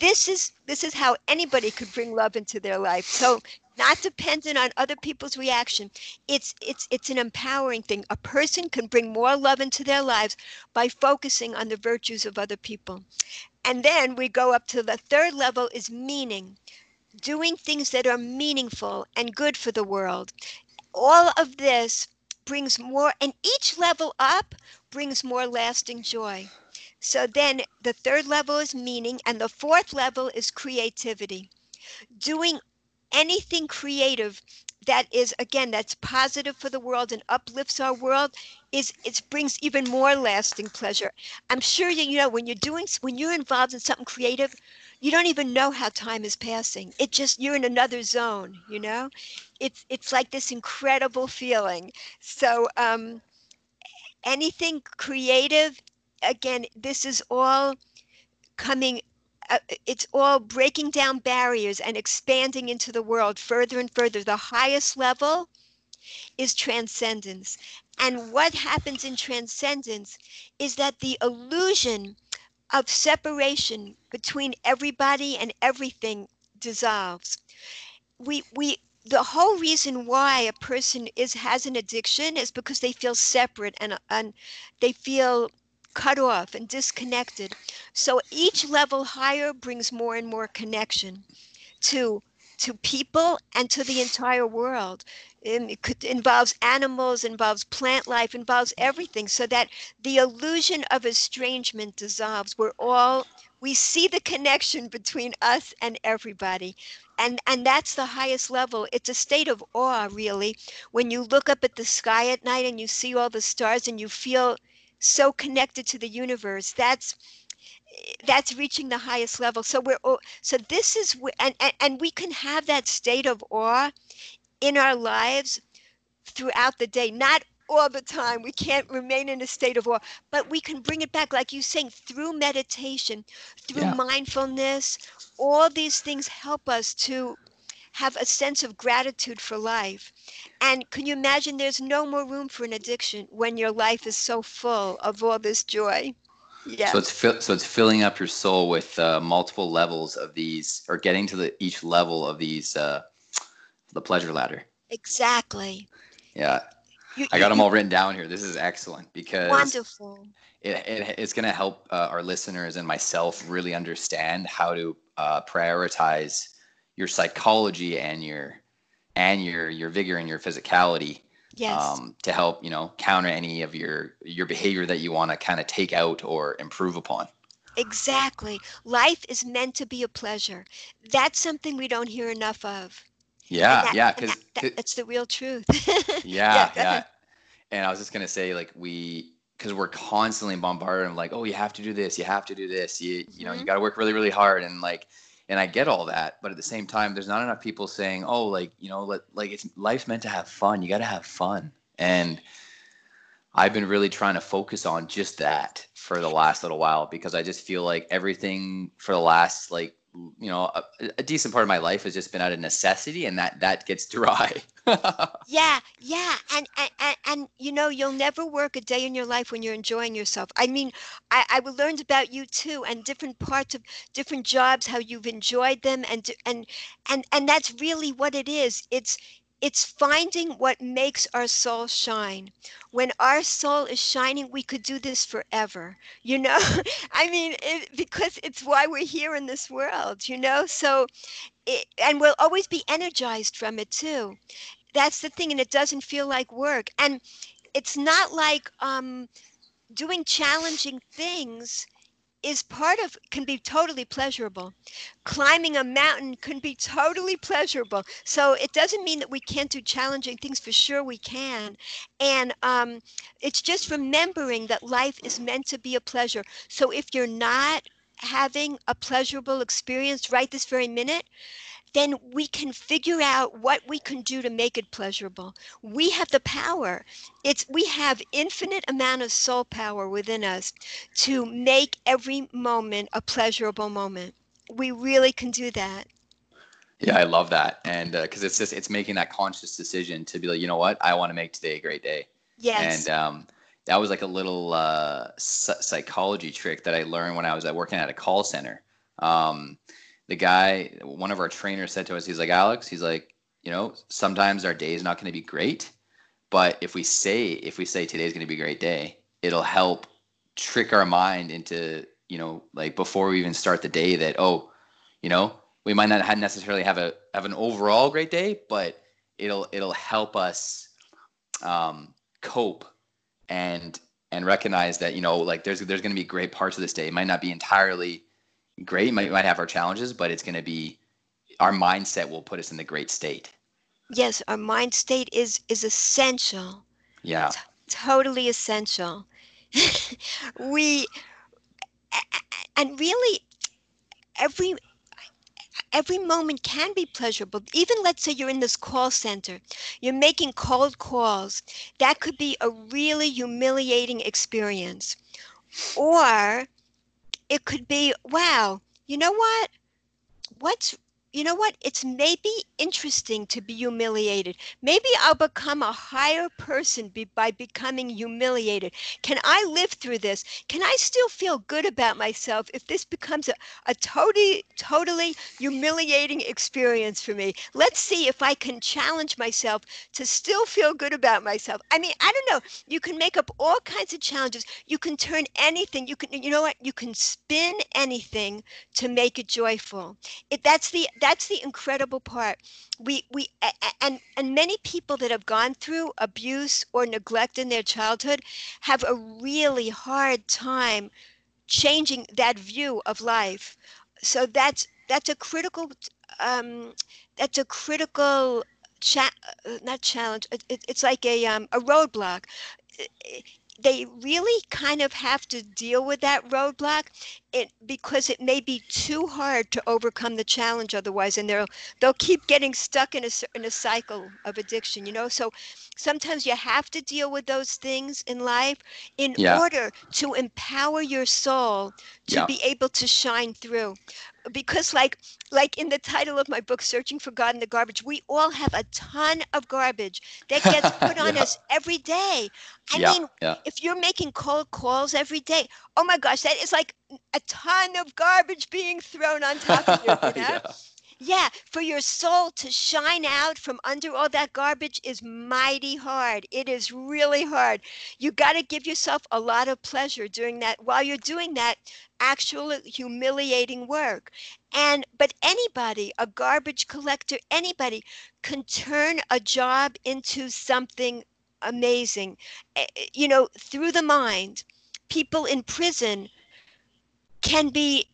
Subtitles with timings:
[0.00, 3.06] This is this is how anybody could bring love into their life.
[3.06, 3.40] So
[3.78, 5.90] not dependent on other people's reaction.
[6.26, 8.04] It's it's it's an empowering thing.
[8.08, 10.36] A person can bring more love into their lives
[10.72, 13.04] by focusing on the virtues of other people.
[13.64, 16.58] And then we go up to the third level is meaning.
[17.20, 20.32] Doing things that are meaningful and good for the world
[20.96, 22.08] all of this
[22.44, 24.56] brings more and each level up
[24.90, 26.50] brings more lasting joy.
[27.00, 31.50] So then the third level is meaning and the fourth level is creativity.
[32.18, 32.60] Doing
[33.12, 34.42] anything creative
[34.86, 38.34] that is again that's positive for the world and uplifts our world
[38.72, 41.12] is it brings even more lasting pleasure.
[41.50, 44.54] I'm sure you, you know when you're doing when you're involved in something creative
[45.00, 48.78] you don't even know how time is passing it just you're in another zone you
[48.78, 49.10] know
[49.60, 53.22] it's it's like this incredible feeling so um
[54.24, 55.80] anything creative
[56.22, 57.74] again this is all
[58.56, 59.00] coming
[59.50, 64.22] uh, it's all breaking down barriers and expanding into the world further and further.
[64.22, 65.48] The highest level
[66.38, 67.56] is transcendence.
[67.98, 70.18] And what happens in transcendence
[70.58, 72.16] is that the illusion
[72.72, 77.38] of separation between everybody and everything dissolves.
[78.18, 82.92] We, we, the whole reason why a person is has an addiction is because they
[82.92, 84.34] feel separate and, and
[84.80, 85.50] they feel
[85.94, 87.54] cut off and disconnected.
[87.92, 91.24] So each level higher brings more and more connection
[91.82, 92.22] to
[92.58, 95.04] to people and to the entire world.
[95.46, 99.68] Um, it could, involves animals, involves plant life, involves everything, so that
[100.02, 102.56] the illusion of estrangement dissolves.
[102.58, 103.26] We're all
[103.60, 106.76] we see the connection between us and everybody.
[107.18, 108.86] And and that's the highest level.
[108.92, 110.56] It's a state of awe, really,
[110.92, 113.86] when you look up at the sky at night and you see all the stars
[113.88, 114.56] and you feel
[114.98, 117.14] so connected to the universe that's
[118.26, 119.98] that's reaching the highest level so we're
[120.42, 123.90] so this is and, and and we can have that state of awe
[124.60, 125.60] in our lives
[126.24, 129.98] throughout the day not all the time we can't remain in a state of awe
[130.30, 133.24] but we can bring it back like you saying through meditation
[133.66, 133.94] through yeah.
[133.94, 134.98] mindfulness
[135.38, 137.36] all these things help us to
[137.92, 140.12] have a sense of gratitude for life.
[140.60, 144.16] And can you imagine there's no more room for an addiction when your life is
[144.16, 146.14] so full of all this joy?
[146.66, 146.92] Yeah.
[146.92, 150.82] So it's fi- so it's filling up your soul with uh, multiple levels of these,
[150.88, 153.02] or getting to the each level of these, uh,
[153.92, 154.64] the pleasure ladder.
[154.90, 155.88] Exactly.
[156.34, 156.60] Yeah.
[157.16, 158.28] You, I got you, them all written down here.
[158.28, 160.26] This is excellent because wonderful.
[160.60, 164.96] It, it it's going to help uh, our listeners and myself really understand how to
[165.16, 166.48] uh, prioritize
[166.96, 168.60] your psychology and your
[169.14, 171.20] and your your vigor and your physicality
[171.56, 171.80] yes.
[171.80, 175.36] um, to help you know counter any of your your behavior that you want to
[175.36, 177.28] kind of take out or improve upon.
[177.76, 178.58] Exactly.
[178.84, 180.64] Life is meant to be a pleasure.
[181.10, 183.04] That's something we don't hear enough of.
[183.48, 185.64] Yeah that, yeah because that, that, that's the real truth.
[186.24, 187.04] Yeah yeah, yeah.
[187.70, 191.44] and i was just gonna say like we because we're constantly bombarded of like oh
[191.44, 193.60] you have to do this you have to do this you you know mm-hmm.
[193.60, 194.62] you got to work really really hard.
[194.62, 195.06] And like
[195.48, 198.24] and I get all that, but at the same time, there's not enough people saying,
[198.24, 200.82] "Oh, like you know, let, like it's life's meant to have fun.
[200.82, 202.40] You got to have fun." And
[203.54, 207.34] I've been really trying to focus on just that for the last little while because
[207.34, 209.96] I just feel like everything for the last like
[210.38, 210.84] you know a,
[211.18, 213.86] a decent part of my life has just been out of necessity, and that that
[213.86, 214.52] gets dry.
[215.44, 219.52] yeah, yeah, and, and and you know you'll never work a day in your life
[219.52, 220.50] when you're enjoying yourself.
[220.56, 220.90] I mean,
[221.30, 225.82] I I learned about you too, and different parts of different jobs, how you've enjoyed
[225.82, 226.66] them, and and
[227.08, 228.82] and and that's really what it is.
[228.90, 229.16] It's
[229.60, 232.50] it's finding what makes our soul shine.
[232.90, 235.96] When our soul is shining, we could do this forever.
[236.22, 236.58] You know,
[237.12, 240.28] I mean, it, because it's why we're here in this world.
[240.28, 241.06] You know, so
[241.66, 244.36] it, and we'll always be energized from it too
[244.94, 247.20] that's the thing and it doesn't feel like work and
[247.74, 249.28] it's not like um,
[249.92, 251.86] doing challenging things
[252.46, 254.72] is part of can be totally pleasurable.
[255.24, 258.04] Climbing a mountain can be totally pleasurable.
[258.24, 261.76] So it doesn't mean that we can't do challenging things for sure we can.
[262.20, 263.00] And um,
[263.40, 266.44] it's just remembering that life is meant to be a pleasure.
[266.68, 267.82] So if you're not
[268.18, 271.24] having a pleasurable experience right this very minute
[271.96, 275.54] then we can figure out what we can do to make it pleasurable.
[275.80, 277.06] We have the power.
[277.42, 280.74] It's we have infinite amount of soul power within us
[281.16, 284.34] to make every moment a pleasurable moment.
[284.70, 286.04] We really can do that.
[287.00, 290.38] Yeah, I love that, and because uh, it's just it's making that conscious decision to
[290.38, 292.26] be like, you know what, I want to make today a great day.
[292.58, 293.06] Yes.
[293.06, 293.46] And um,
[293.86, 297.72] that was like a little uh, psychology trick that I learned when I was uh,
[297.72, 298.82] working at a call center.
[299.18, 299.78] Um,
[300.28, 303.70] the guy, one of our trainers said to us, he's like, Alex, he's like, you
[303.70, 305.90] know, sometimes our day is not going to be great,
[306.50, 309.62] but if we say, if we say today's going to be a great day, it'll
[309.62, 310.06] help
[310.56, 314.70] trick our mind into, you know, like before we even start the day that, oh,
[315.22, 319.00] you know, we might not necessarily have a, have an overall great day, but
[319.38, 320.88] it'll, it'll help us
[321.62, 322.84] um, cope
[323.48, 324.00] and,
[324.32, 326.92] and recognize that, you know, like there's, there's going to be great parts of this
[326.92, 327.06] day.
[327.06, 328.24] It might not be entirely
[328.84, 329.12] great.
[329.12, 330.98] Might might have our challenges, but it's going to be
[331.60, 333.52] our mindset will put us in the great state.
[334.10, 336.84] yes, our mind state is is essential.
[337.22, 337.48] Yeah.
[337.50, 337.58] T-
[337.88, 339.26] totally essential.
[340.58, 341.06] we
[342.76, 343.40] and really
[344.38, 344.74] every
[345.92, 347.62] every moment can be pleasurable.
[347.72, 349.60] Even let's say you're in this call center,
[350.00, 351.62] you're making cold calls.
[351.98, 355.16] That could be a really humiliating experience.
[355.96, 356.66] Or
[357.48, 359.70] it could be, wow, you know what?
[360.58, 360.96] What's
[361.32, 361.76] you know what?
[361.82, 364.56] It's maybe interesting to be humiliated.
[364.80, 368.94] Maybe I'll become a higher person be, by becoming humiliated.
[369.22, 370.44] Can I live through this?
[370.68, 373.54] Can I still feel good about myself if this becomes a,
[373.86, 377.54] a totally, totally humiliating experience for me?
[377.74, 379.82] Let's see if I can challenge myself
[380.14, 381.80] to still feel good about myself.
[381.92, 382.66] I mean, I don't know.
[382.86, 384.64] You can make up all kinds of challenges.
[384.86, 386.06] You can turn anything.
[386.06, 386.76] You can, you know what?
[386.80, 388.62] You can spin anything
[388.94, 390.16] to make it joyful.
[390.50, 392.58] It, that's the that's the incredible part.
[392.98, 393.48] We we
[394.00, 398.40] and and many people that have gone through abuse or neglect in their childhood
[398.82, 401.10] have a really hard time
[401.66, 403.76] changing that view of life.
[404.22, 405.90] So that's that's a critical
[406.40, 406.92] um,
[407.36, 408.64] that's a critical
[409.00, 409.30] cha-
[409.66, 410.46] uh, not challenge.
[410.52, 412.44] It, it, it's like a um, a roadblock
[413.82, 417.04] they really kind of have to deal with that roadblock
[417.52, 421.66] it, because it may be too hard to overcome the challenge otherwise and they'll
[422.00, 425.50] they'll keep getting stuck in a, in a cycle of addiction you know so
[425.96, 428.78] sometimes you have to deal with those things in life
[429.18, 429.58] in yeah.
[429.58, 431.92] order to empower your soul
[432.26, 432.46] to yeah.
[432.46, 433.94] be able to shine through
[434.52, 435.18] because like
[435.52, 438.50] like in the title of my book searching for god in the garbage we all
[438.50, 441.42] have a ton of garbage that gets put on yeah.
[441.42, 442.48] us every day
[442.94, 443.56] i yeah, mean yeah.
[443.64, 446.94] if you're making cold calls every day oh my gosh that is like
[447.34, 450.60] a ton of garbage being thrown on top of you, you know?
[451.18, 456.46] Yeah, for your soul to shine out from under all that garbage is mighty hard.
[456.50, 457.82] It is really hard.
[458.18, 461.76] You got to give yourself a lot of pleasure doing that while you're doing that
[462.18, 464.30] actual humiliating work.
[464.72, 468.02] And but anybody, a garbage collector, anybody
[468.42, 471.24] can turn a job into something
[471.62, 472.36] amazing.
[472.74, 474.64] Eh, eh, you know, through the mind.
[475.08, 476.30] People in prison
[477.40, 478.08] can be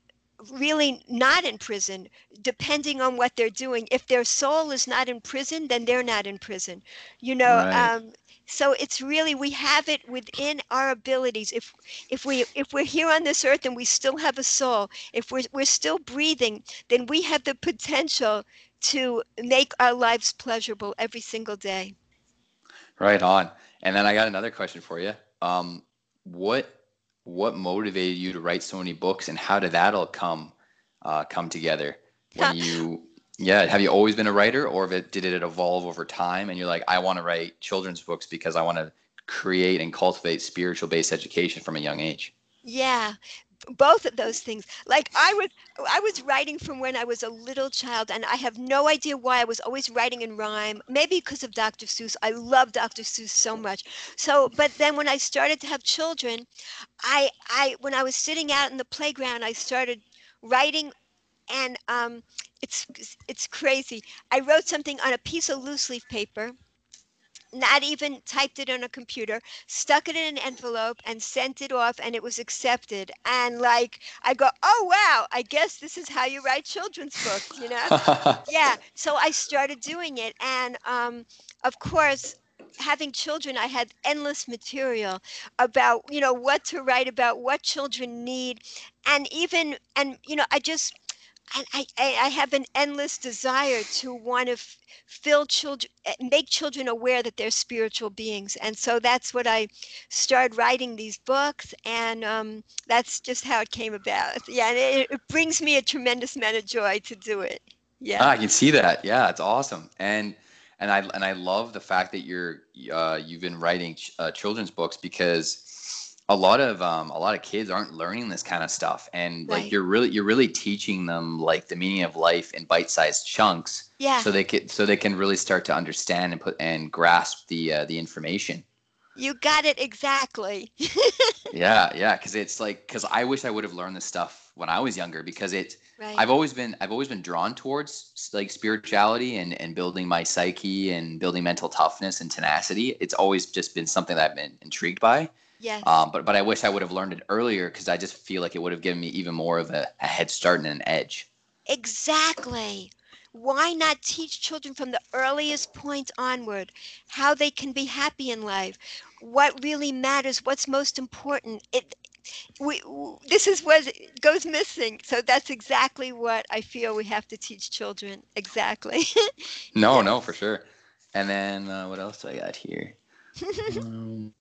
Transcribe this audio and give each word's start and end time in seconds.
really 0.50 1.04
not 1.08 1.44
in 1.44 1.58
prison 1.58 2.08
depending 2.40 3.00
on 3.00 3.16
what 3.16 3.36
they're 3.36 3.50
doing. 3.50 3.86
If 3.90 4.06
their 4.06 4.24
soul 4.24 4.70
is 4.70 4.86
not 4.86 5.08
in 5.08 5.20
prison 5.20 5.68
then 5.68 5.84
they're 5.84 6.02
not 6.02 6.26
in 6.26 6.38
prison 6.38 6.82
you 7.20 7.34
know 7.34 7.56
right. 7.56 7.94
um, 7.94 8.12
so 8.46 8.72
it's 8.72 9.00
really 9.00 9.34
we 9.34 9.50
have 9.50 9.88
it 9.88 10.08
within 10.08 10.60
our 10.70 10.90
abilities. 10.90 11.52
If 11.52 11.72
if 12.10 12.24
we 12.24 12.44
if 12.54 12.72
we're 12.72 12.84
here 12.84 13.08
on 13.08 13.24
this 13.24 13.44
earth 13.44 13.64
and 13.64 13.76
we 13.76 13.84
still 13.84 14.16
have 14.18 14.38
a 14.38 14.42
soul 14.42 14.90
if 15.12 15.30
we're, 15.30 15.42
we're 15.52 15.64
still 15.64 15.98
breathing 15.98 16.62
then 16.88 17.06
we 17.06 17.22
have 17.22 17.44
the 17.44 17.54
potential 17.54 18.44
to 18.82 19.22
make 19.42 19.72
our 19.78 19.94
lives 19.94 20.32
pleasurable 20.32 20.94
every 20.98 21.20
single 21.20 21.56
day. 21.56 21.94
Right 22.98 23.22
on. 23.22 23.50
And 23.82 23.94
then 23.96 24.06
i 24.06 24.14
got 24.14 24.28
another 24.28 24.50
question 24.50 24.80
for 24.80 24.98
you. 24.98 25.14
Um, 25.40 25.82
what 26.24 26.81
what 27.24 27.56
motivated 27.56 28.16
you 28.16 28.32
to 28.32 28.40
write 28.40 28.62
so 28.62 28.78
many 28.78 28.92
books 28.92 29.28
and 29.28 29.38
how 29.38 29.58
did 29.58 29.72
that 29.72 29.94
all 29.94 30.06
come 30.06 30.52
uh, 31.02 31.24
come 31.24 31.48
together? 31.48 31.96
When 32.34 32.56
you 32.56 33.02
yeah 33.38 33.66
have 33.66 33.80
you 33.80 33.88
always 33.88 34.14
been 34.14 34.26
a 34.26 34.32
writer 34.32 34.66
or 34.66 34.90
it, 34.92 35.10
did 35.10 35.24
it 35.24 35.42
evolve 35.42 35.86
over 35.86 36.04
time 36.04 36.50
and 36.50 36.58
you're 36.58 36.68
like 36.68 36.84
i 36.88 36.98
want 36.98 37.18
to 37.18 37.22
write 37.22 37.58
children's 37.60 38.02
books 38.02 38.26
because 38.26 38.56
i 38.56 38.62
want 38.62 38.76
to 38.76 38.92
create 39.26 39.80
and 39.80 39.92
cultivate 39.92 40.42
spiritual 40.42 40.88
based 40.88 41.12
education 41.12 41.62
from 41.62 41.76
a 41.76 41.80
young 41.80 42.00
age 42.00 42.34
yeah 42.62 43.14
both 43.76 44.04
of 44.06 44.16
those 44.16 44.40
things. 44.40 44.66
Like 44.86 45.10
i 45.16 45.32
was 45.34 45.48
i 45.90 46.00
was 46.00 46.22
writing 46.22 46.58
from 46.58 46.80
when 46.80 46.96
i 46.96 47.04
was 47.04 47.22
a 47.22 47.28
little 47.28 47.70
child 47.70 48.10
and 48.10 48.24
i 48.24 48.36
have 48.36 48.58
no 48.58 48.88
idea 48.88 49.16
why 49.16 49.40
i 49.40 49.44
was 49.44 49.60
always 49.60 49.90
writing 49.90 50.22
in 50.22 50.36
rhyme. 50.36 50.82
Maybe 50.88 51.16
because 51.18 51.42
of 51.42 51.52
dr 51.52 51.84
seuss. 51.86 52.16
I 52.22 52.30
love 52.30 52.72
dr 52.72 53.02
seuss 53.02 53.30
so 53.30 53.56
much. 53.56 53.84
So 54.16 54.48
but 54.56 54.72
then 54.78 54.96
when 54.96 55.08
i 55.08 55.16
started 55.18 55.60
to 55.60 55.66
have 55.68 55.82
children 55.82 56.46
i 57.02 57.30
i 57.48 57.76
when 57.80 57.94
i 57.94 58.02
was 58.02 58.16
sitting 58.16 58.52
out 58.52 58.70
in 58.70 58.76
the 58.78 58.84
playground 58.84 59.44
i 59.44 59.52
started 59.52 60.00
writing 60.42 60.92
and 61.52 61.76
um, 61.88 62.22
it's 62.62 62.86
it's 63.28 63.46
crazy. 63.46 64.02
I 64.30 64.40
wrote 64.40 64.66
something 64.68 64.98
on 65.00 65.12
a 65.12 65.18
piece 65.18 65.48
of 65.48 65.62
loose 65.62 65.90
leaf 65.90 66.06
paper 66.08 66.52
not 67.52 67.82
even 67.82 68.20
typed 68.24 68.58
it 68.58 68.70
on 68.70 68.82
a 68.82 68.88
computer, 68.88 69.40
stuck 69.66 70.08
it 70.08 70.16
in 70.16 70.36
an 70.36 70.38
envelope 70.38 71.00
and 71.04 71.22
sent 71.22 71.60
it 71.62 71.72
off 71.72 71.98
and 72.02 72.14
it 72.14 72.22
was 72.22 72.38
accepted. 72.38 73.10
And 73.24 73.60
like 73.60 74.00
I 74.22 74.34
go, 74.34 74.48
"Oh 74.62 74.86
wow, 74.90 75.26
I 75.32 75.42
guess 75.42 75.78
this 75.78 75.96
is 75.96 76.10
how 76.10 76.24
you 76.26 76.42
write 76.42 76.64
children's 76.64 77.16
books," 77.18 77.58
you 77.58 77.68
know? 77.68 77.90
yeah. 78.48 78.76
So 78.94 79.16
I 79.16 79.30
started 79.30 79.80
doing 79.80 80.18
it 80.18 80.34
and 80.40 80.76
um 80.86 81.24
of 81.64 81.78
course 81.78 82.34
having 82.78 83.12
children 83.12 83.56
i 83.56 83.66
had 83.66 83.92
endless 84.04 84.48
material 84.48 85.20
about 85.58 86.02
you 86.08 86.20
know 86.20 86.32
what 86.32 86.64
to 86.64 86.80
write 86.82 87.08
about 87.08 87.40
what 87.40 87.62
children 87.62 88.24
need 88.24 88.60
and 89.06 89.28
even 89.32 89.76
and 89.96 90.18
you 90.26 90.36
know 90.36 90.44
i 90.50 90.58
just 90.58 90.94
and 91.56 91.66
I, 91.72 91.86
I 91.98 92.28
have 92.28 92.52
an 92.52 92.64
endless 92.74 93.18
desire 93.18 93.82
to 93.84 94.14
want 94.14 94.46
to 94.46 94.52
f- 94.52 94.78
fill 95.06 95.46
children, 95.46 95.90
eh, 96.04 96.14
make 96.20 96.48
children 96.48 96.88
aware 96.88 97.22
that 97.22 97.36
they're 97.36 97.50
spiritual 97.50 98.10
beings. 98.10 98.56
And 98.56 98.76
so 98.76 98.98
that's 98.98 99.34
what 99.34 99.46
I 99.46 99.68
started 100.08 100.56
writing 100.56 100.96
these 100.96 101.18
books, 101.18 101.74
and 101.84 102.24
um, 102.24 102.64
that's 102.86 103.20
just 103.20 103.44
how 103.44 103.60
it 103.60 103.70
came 103.70 103.94
about. 103.94 104.48
Yeah, 104.48 104.68
and 104.68 104.78
it, 104.78 105.10
it, 105.10 105.20
brings 105.28 105.62
me 105.62 105.76
a 105.76 105.82
tremendous 105.82 106.36
amount 106.36 106.56
of 106.56 106.64
joy 106.64 107.00
to 107.00 107.16
do 107.16 107.40
it. 107.40 107.60
Yeah, 108.00 108.18
ah, 108.20 108.30
I 108.30 108.36
can 108.36 108.48
see 108.48 108.70
that. 108.72 109.04
Yeah, 109.04 109.28
it's 109.28 109.40
awesome, 109.40 109.90
and 109.98 110.34
and 110.80 110.90
I 110.90 110.98
and 111.14 111.24
I 111.24 111.32
love 111.32 111.72
the 111.72 111.80
fact 111.80 112.12
that 112.12 112.20
you're 112.20 112.62
uh, 112.92 113.20
you've 113.24 113.40
been 113.40 113.58
writing 113.58 113.94
ch- 113.94 114.12
uh, 114.18 114.30
children's 114.30 114.70
books 114.70 114.96
because 114.96 115.62
a 116.28 116.36
lot 116.36 116.60
of 116.60 116.80
um, 116.80 117.10
a 117.10 117.18
lot 117.18 117.34
of 117.34 117.42
kids 117.42 117.70
aren't 117.70 117.92
learning 117.92 118.28
this 118.28 118.42
kind 118.42 118.62
of 118.62 118.70
stuff 118.70 119.08
and 119.12 119.48
right. 119.48 119.62
like 119.62 119.72
you're 119.72 119.82
really 119.82 120.08
you're 120.08 120.24
really 120.24 120.48
teaching 120.48 121.06
them 121.06 121.38
like 121.38 121.68
the 121.68 121.76
meaning 121.76 122.02
of 122.02 122.16
life 122.16 122.52
in 122.54 122.64
bite-sized 122.64 123.26
chunks 123.26 123.90
yeah. 123.98 124.20
so 124.20 124.30
they 124.30 124.44
can 124.44 124.68
so 124.68 124.86
they 124.86 124.96
can 124.96 125.16
really 125.16 125.36
start 125.36 125.64
to 125.64 125.74
understand 125.74 126.32
and 126.32 126.40
put 126.40 126.56
and 126.60 126.92
grasp 126.92 127.48
the 127.48 127.72
uh, 127.72 127.84
the 127.86 127.98
information. 127.98 128.62
You 129.14 129.34
got 129.34 129.66
it 129.66 129.78
exactly. 129.78 130.72
Yeah 131.52 131.92
yeah 131.94 132.16
because 132.16 132.34
it's 132.34 132.60
like 132.60 132.86
because 132.86 133.04
i 133.10 133.24
wish 133.24 133.44
i 133.44 133.50
would 133.50 133.62
have 133.62 133.74
learned 133.74 133.94
this 133.94 134.06
stuff 134.06 134.52
when 134.54 134.70
i 134.70 134.80
was 134.80 134.96
younger 134.96 135.22
because 135.22 135.52
it 135.52 135.76
right. 136.00 136.14
i've 136.16 136.30
always 136.30 136.54
been 136.54 136.74
i've 136.80 136.90
always 136.90 137.08
been 137.08 137.20
drawn 137.20 137.54
towards 137.54 138.30
like 138.32 138.50
spirituality 138.50 139.36
and 139.36 139.60
and 139.60 139.74
building 139.74 140.08
my 140.08 140.22
psyche 140.22 140.92
and 140.92 141.20
building 141.20 141.42
mental 141.44 141.68
toughness 141.68 142.22
and 142.22 142.30
tenacity. 142.30 142.96
It's 143.00 143.12
always 143.12 143.44
just 143.44 143.74
been 143.74 143.86
something 143.86 144.16
that 144.16 144.30
i've 144.30 144.36
been 144.36 144.56
intrigued 144.62 145.00
by 145.00 145.28
Yes. 145.62 145.86
Um, 145.86 146.10
but 146.12 146.24
but 146.24 146.36
I 146.36 146.42
wish 146.42 146.64
I 146.64 146.70
would 146.70 146.82
have 146.82 146.92
learned 146.92 147.12
it 147.14 147.22
earlier 147.28 147.68
because 147.70 147.88
I 147.88 147.96
just 147.96 148.14
feel 148.16 148.42
like 148.42 148.54
it 148.56 148.60
would 148.60 148.72
have 148.72 148.82
given 148.82 149.00
me 149.00 149.08
even 149.08 149.34
more 149.34 149.58
of 149.58 149.70
a, 149.70 149.88
a 150.00 150.06
head 150.06 150.30
start 150.30 150.60
and 150.60 150.66
an 150.68 150.82
edge. 150.86 151.30
Exactly. 151.66 152.90
why 153.32 153.72
not 153.72 154.02
teach 154.02 154.40
children 154.40 154.74
from 154.74 154.90
the 154.92 155.00
earliest 155.12 155.72
point 155.74 156.10
onward 156.18 156.72
how 157.10 157.34
they 157.34 157.50
can 157.50 157.72
be 157.72 157.86
happy 157.86 158.30
in 158.30 158.42
life? 158.42 158.78
What 159.20 159.62
really 159.64 159.92
matters 159.92 160.44
what's 160.44 160.66
most 160.68 160.98
important? 160.98 161.62
It 161.72 161.94
we 162.60 162.82
this 163.28 163.46
is 163.46 163.62
what 163.62 163.90
goes 164.20 164.44
missing. 164.46 165.00
So 165.04 165.20
that's 165.22 165.50
exactly 165.50 166.12
what 166.12 166.46
i 166.50 166.60
feel 166.60 166.94
we 166.96 167.04
have 167.04 167.26
to 167.28 167.36
teach 167.36 167.70
children. 167.70 168.22
Exactly. 168.36 169.04
No 169.74 170.00
no 170.02 170.20
for 170.20 170.32
sure. 170.32 170.64
And 171.14 171.28
then 171.28 171.68
uh, 171.68 171.88
what 171.88 171.98
else 171.98 172.22
do 172.22 172.28
i 172.28 172.36
got 172.38 172.56
here? 172.56 172.96
Um, 173.74 174.34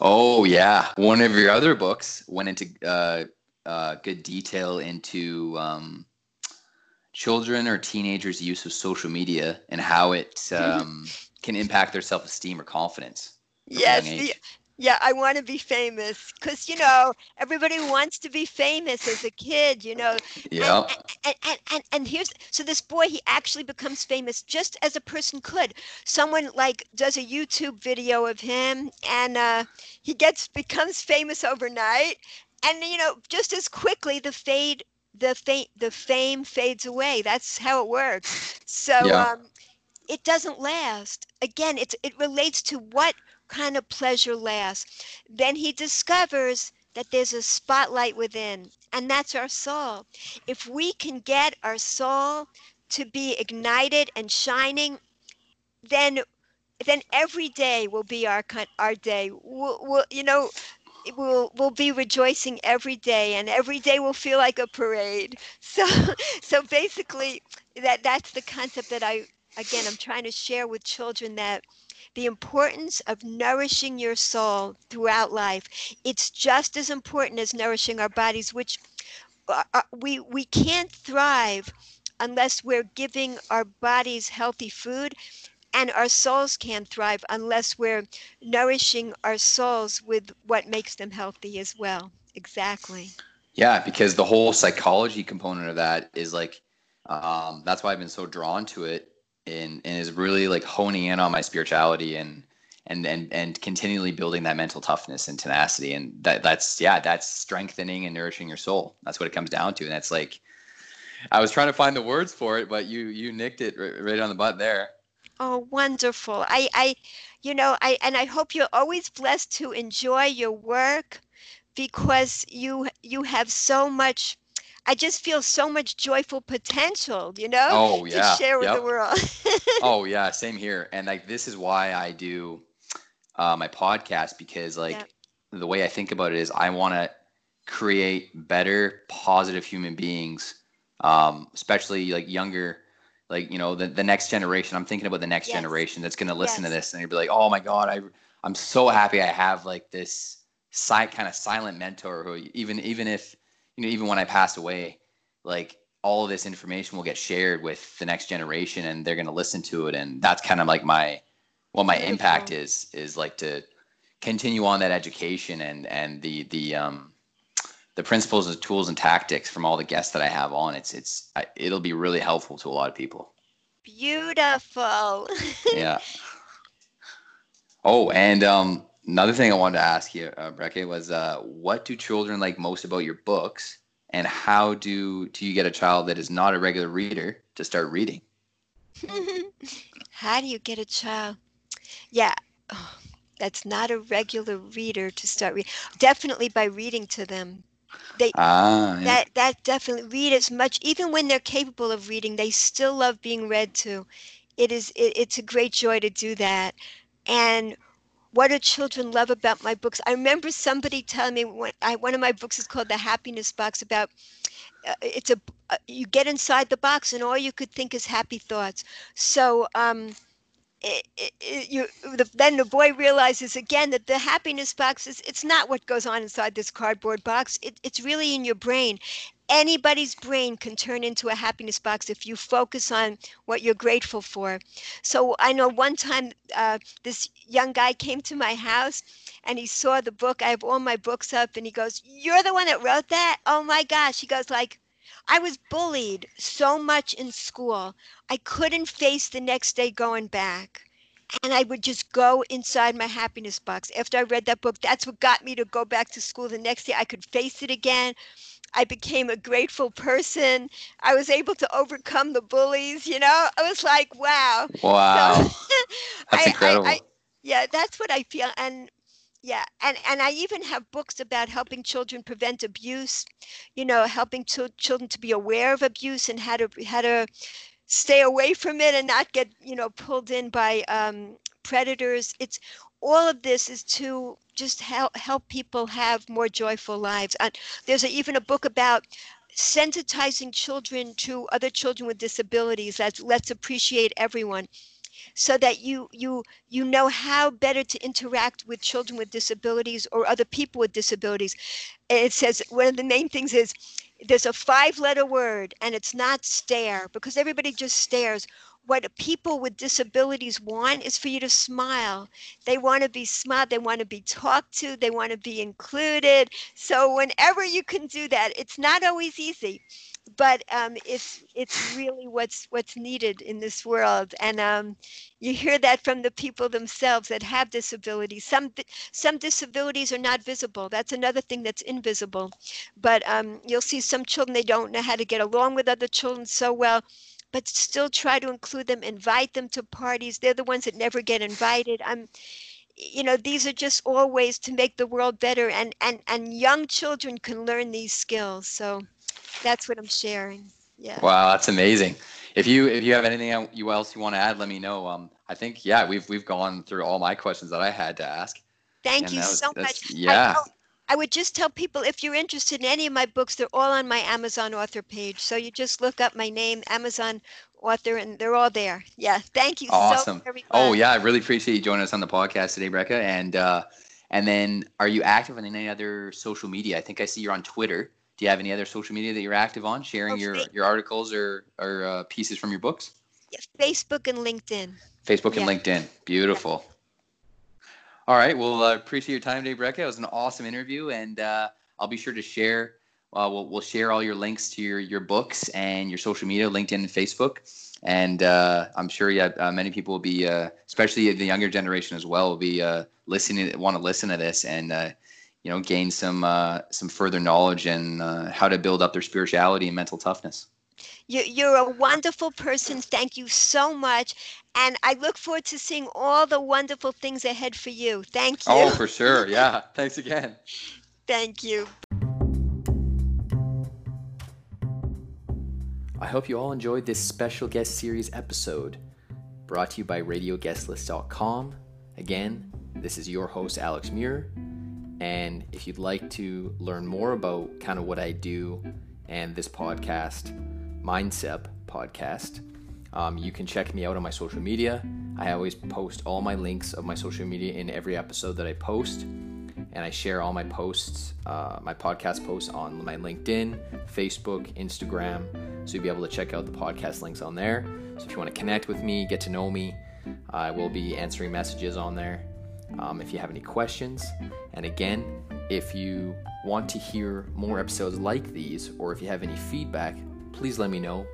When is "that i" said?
68.90-69.26, 170.12-170.28, 357.70-357.90, 448.56-448.74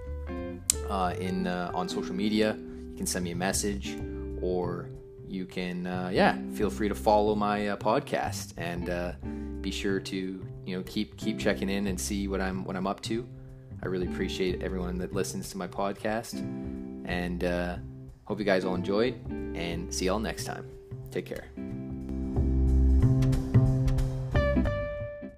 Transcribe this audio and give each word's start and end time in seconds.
uh, 0.89 1.14
in 1.18 1.47
uh, 1.47 1.70
on 1.74 1.89
social 1.89 2.14
media. 2.14 2.57
You 2.57 2.97
can 2.97 3.07
send 3.07 3.24
me 3.24 3.32
a 3.32 3.37
message, 3.37 3.97
or 4.41 4.89
you 5.28 5.45
can 5.45 5.87
uh, 5.87 6.11
yeah 6.12 6.39
feel 6.55 6.70
free 6.70 6.89
to 6.89 6.95
follow 6.95 7.34
my 7.34 7.68
uh, 7.68 7.76
podcast 7.76 8.53
and 8.57 8.91
uh, 8.91 9.12
be 9.61 9.70
sure 9.70 10.01
to 10.01 10.47
you 10.64 10.76
know 10.76 10.82
keep 10.87 11.16
keep 11.16 11.39
checking 11.39 11.68
in 11.68 11.87
and 11.89 12.01
see 12.01 12.28
what 12.28 12.41
I'm 12.41 12.64
what 12.64 12.76
I'm 12.76 12.87
up 12.87 13.01
to. 13.03 13.26
I 13.82 13.89
really 13.89 14.07
appreciate 14.07 14.62
everyone 14.62 14.99
that 14.99 15.12
listens 15.12 15.51
to 15.51 15.59
my 15.59 15.68
podcast, 15.68 16.34
and 17.07 17.45
uh, 17.45 17.76
hope 18.24 18.39
you 18.39 18.45
guys 18.45 18.64
all 18.64 18.74
enjoyed. 18.74 19.14
And 19.57 19.93
see 19.93 20.07
y'all 20.07 20.18
next 20.18 20.45
time. 20.45 20.68
Take 21.11 21.26
care. 21.26 21.86